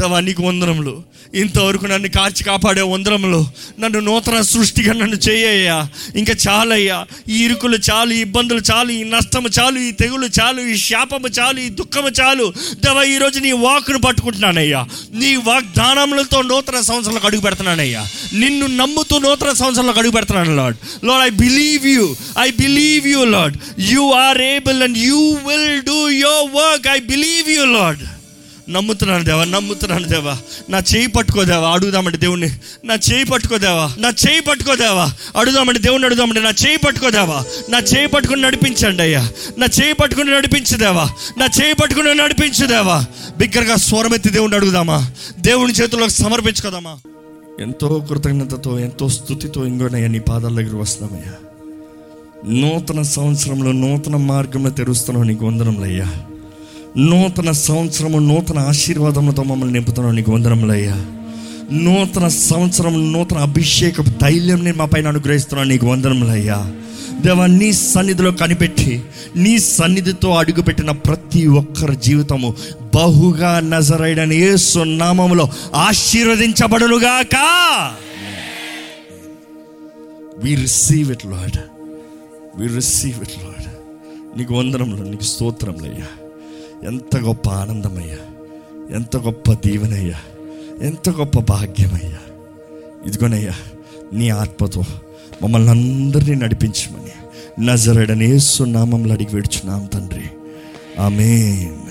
దేవా 0.00 0.20
నీకు 0.20 0.42
వందనములు. 0.42 1.02
ఇంతవరకు 1.34 1.86
నన్ను 1.86 2.08
కాచి 2.08 2.44
కాపాడే 2.44 2.82
వందనములు. 2.82 3.46
నన్ను 3.80 4.00
నూతన 4.00 4.40
సృష్టిగా 4.40 4.92
నన్ను 4.92 5.16
చేయయ్యా. 5.16 5.88
ఇంకా 6.16 6.34
చాలయ్యా. 6.48 7.06
ఈ 7.28 7.44
ఇరుకులు 7.44 7.78
చాలు 7.90 8.12
ఈ 8.12 8.20
ఇబ్బందులు 8.20 8.62
చాలు 8.70 8.92
ఈ 8.92 9.04
నష్టము 9.04 9.48
చాలు 9.48 9.78
ఈ 9.78 9.92
తెగులు 9.92 10.26
చాలు 10.40 10.60
ఈ 10.60 10.76
శాపము 10.76 11.28
చాలు 11.28 11.60
ఈ 11.60 11.68
దుఃఖము 11.68 12.08
చాలు. 12.08 12.52
దేవా 12.84 13.02
ఈరోజు 13.02 13.38
నీ 13.38 13.52
వాక్ను 13.52 13.98
పట్టుకుంటున్నానయ్యా. 13.98 14.86
నీ 15.12 15.36
వాగ్దానములతో 15.36 16.42
నూతన 16.42 16.80
సంవత్సరంలో 16.80 17.20
అడుగు 17.24 17.40
పెడుతున్నానయ్యా. 17.40 18.06
నిన్ను 18.32 18.66
నమ్ముతూ 18.66 19.18
నూతన 19.18 19.52
సంవత్సరంలో 19.52 19.92
అడుగు 19.92 20.12
పెడుతున్నాను 20.12 20.56
Lord 20.56 20.76
Lord 21.04 21.22
I 21.22 21.30
believe 21.30 21.86
you 21.86 22.16
I 22.38 22.50
believe 22.50 23.06
you 23.06 23.24
Lord 23.24 23.56
you 23.78 24.12
are 24.12 24.40
able 24.40 24.82
and 24.82 24.98
you 24.98 25.38
will 25.48 25.82
do 25.82 26.08
your 26.08 26.50
work 26.54 26.88
I 26.88 27.00
believe 27.00 27.50
you 27.50 27.64
Lord 27.64 27.98
నమ్ముతున్నాను 28.70 29.24
దేవా 29.24 29.44
నమ్ముతున్నాను 29.44 30.08
దేవా. 30.08 30.38
నా 30.70 30.78
చేయి 30.78 31.06
పట్టుకోదేవా 31.06 31.68
అడుగుదామండి 31.68 32.18
దేవుణ్ణి. 32.18 32.50
నా 32.84 32.94
చేయి 32.94 33.24
పట్టుకోదేవా 33.24 33.94
నా 33.98 34.08
చేయి 34.08 34.40
పట్టుకోదేవా 34.40 35.12
అడుగుదామండి 35.36 35.80
దేవుణ్ణి 35.80 36.06
అడుగుదామండి. 36.06 36.40
నా 36.40 36.50
చేయి 36.50 36.76
పట్టుకోదేవా 36.76 37.44
నా 37.70 37.78
చేయి 37.78 38.06
పట్టుకుని 38.06 38.42
నడిపించండి 38.42 39.02
అయ్యా. 39.02 39.28
నా 39.58 39.66
చేయి 39.82 39.92
పట్టుకుని 39.92 40.30
నడిపించుదేవా 40.30 41.08
నా 41.38 41.46
చేయి 41.62 41.74
పట్టుకుని 41.74 42.14
నడిపించుదేవా 42.14 43.04
బిగ్గరగా 43.38 43.76
స్వరమెత్తి 43.76 44.30
దేవుణ్ణి 44.30 44.56
అడుగుదామా. 44.56 45.10
దేవుని 45.40 45.72
చేతుల్లోకి 45.72 46.12
సమర్పించుకోదామా. 46.12 46.98
ఎంతో 47.60 48.06
కృతజ్ఞతతో 48.08 48.78
ఎంతో 48.78 49.08
స్థుతితో 49.08 49.66
ఇంకోనయ్యా 49.66 50.08
నీ 50.08 50.18
పాదాల 50.18 50.54
దగ్గర 50.54 50.76
వస్తున్నామయ్యా. 50.76 51.32
నూతన 52.48 53.02
సంవత్సరంలో 53.02 53.72
నూతన 53.72 54.16
మార్గంలో 54.16 54.70
తెరుస్తున్నావు 54.70 55.26
నీకు 55.26 55.46
వందనములయ్యా. 55.46 56.08
నూతన 56.96 57.50
సంవత్సరము 57.50 58.18
నూతన 58.18 58.58
ఆశీర్వాదములతో 58.58 59.42
మమ్మల్ని 59.42 59.72
నింపుతున్నావు 59.72 60.14
నీకు 60.14 60.30
వందనములయ్యా 60.30 60.96
నూతన 61.72 62.28
సంవత్సరం 62.28 63.12
నూతన 63.12 63.38
అభిషేక 63.38 64.00
ధైర్యంని 64.00 64.72
మా 64.72 64.84
పైన 64.84 65.08
అనుగ్రహిస్తున్నాను 65.08 65.68
నీకు 65.68 65.86
వందనములయ్యా 65.86 66.72
దేవా 67.20 67.46
నీ 67.46 67.72
సన్నిధిలో 67.72 68.30
కనిపెట్టి 68.32 69.02
నీ 69.36 69.58
సన్నిధితో 69.58 70.32
అడుగుపెట్టిన 70.32 70.90
ప్రతి 70.90 71.46
ఒక్కరి 71.46 71.96
జీవితము 71.96 72.54
బహుగా 72.94 73.60
నజరైడని 73.60 74.36
యేసు 74.36 74.78
నామములో 74.78 75.50
ఆశీర్వదించబడునుగాక. 75.74 77.36
We 80.44 80.54
receive 80.54 81.12
it 81.12 81.26
Lord 81.26 81.58
we 82.60 82.66
receive 82.74 83.16
it 83.22 83.44
Lord 83.44 83.68
నీకు 84.38 84.54
వందనములు 84.54 85.02
నీకు 85.02 85.22
స్తోత్రములయ్యా 85.22 86.08
ఎంత 86.84 87.16
గొప్ప 87.16 87.48
ఆనందమయ్యా. 87.48 88.16
ఎంత 88.96 89.16
గొప్ప 89.16 89.52
దీవెనయ్యా. 89.52 90.14
ఎంత 90.82 91.10
గొప్ప 91.10 91.40
భాగ్యమయ్యా. 91.40 92.18
ఇదిగోనయ్యా 93.06 93.52
నీ 94.12 94.28
ఆత్మతో 94.28 94.82
మమ్మల్ని 95.42 95.70
అందరినీ 95.70 96.34
నడిపించమని 96.34 97.02
నజరడనేసు 97.66 98.62
నామంలో 98.62 99.12
అడిగి 99.14 99.34
వేడుచున్నాం 99.34 99.86
తండ్రి. 99.86 100.22
ఆమెన్. 101.00 101.81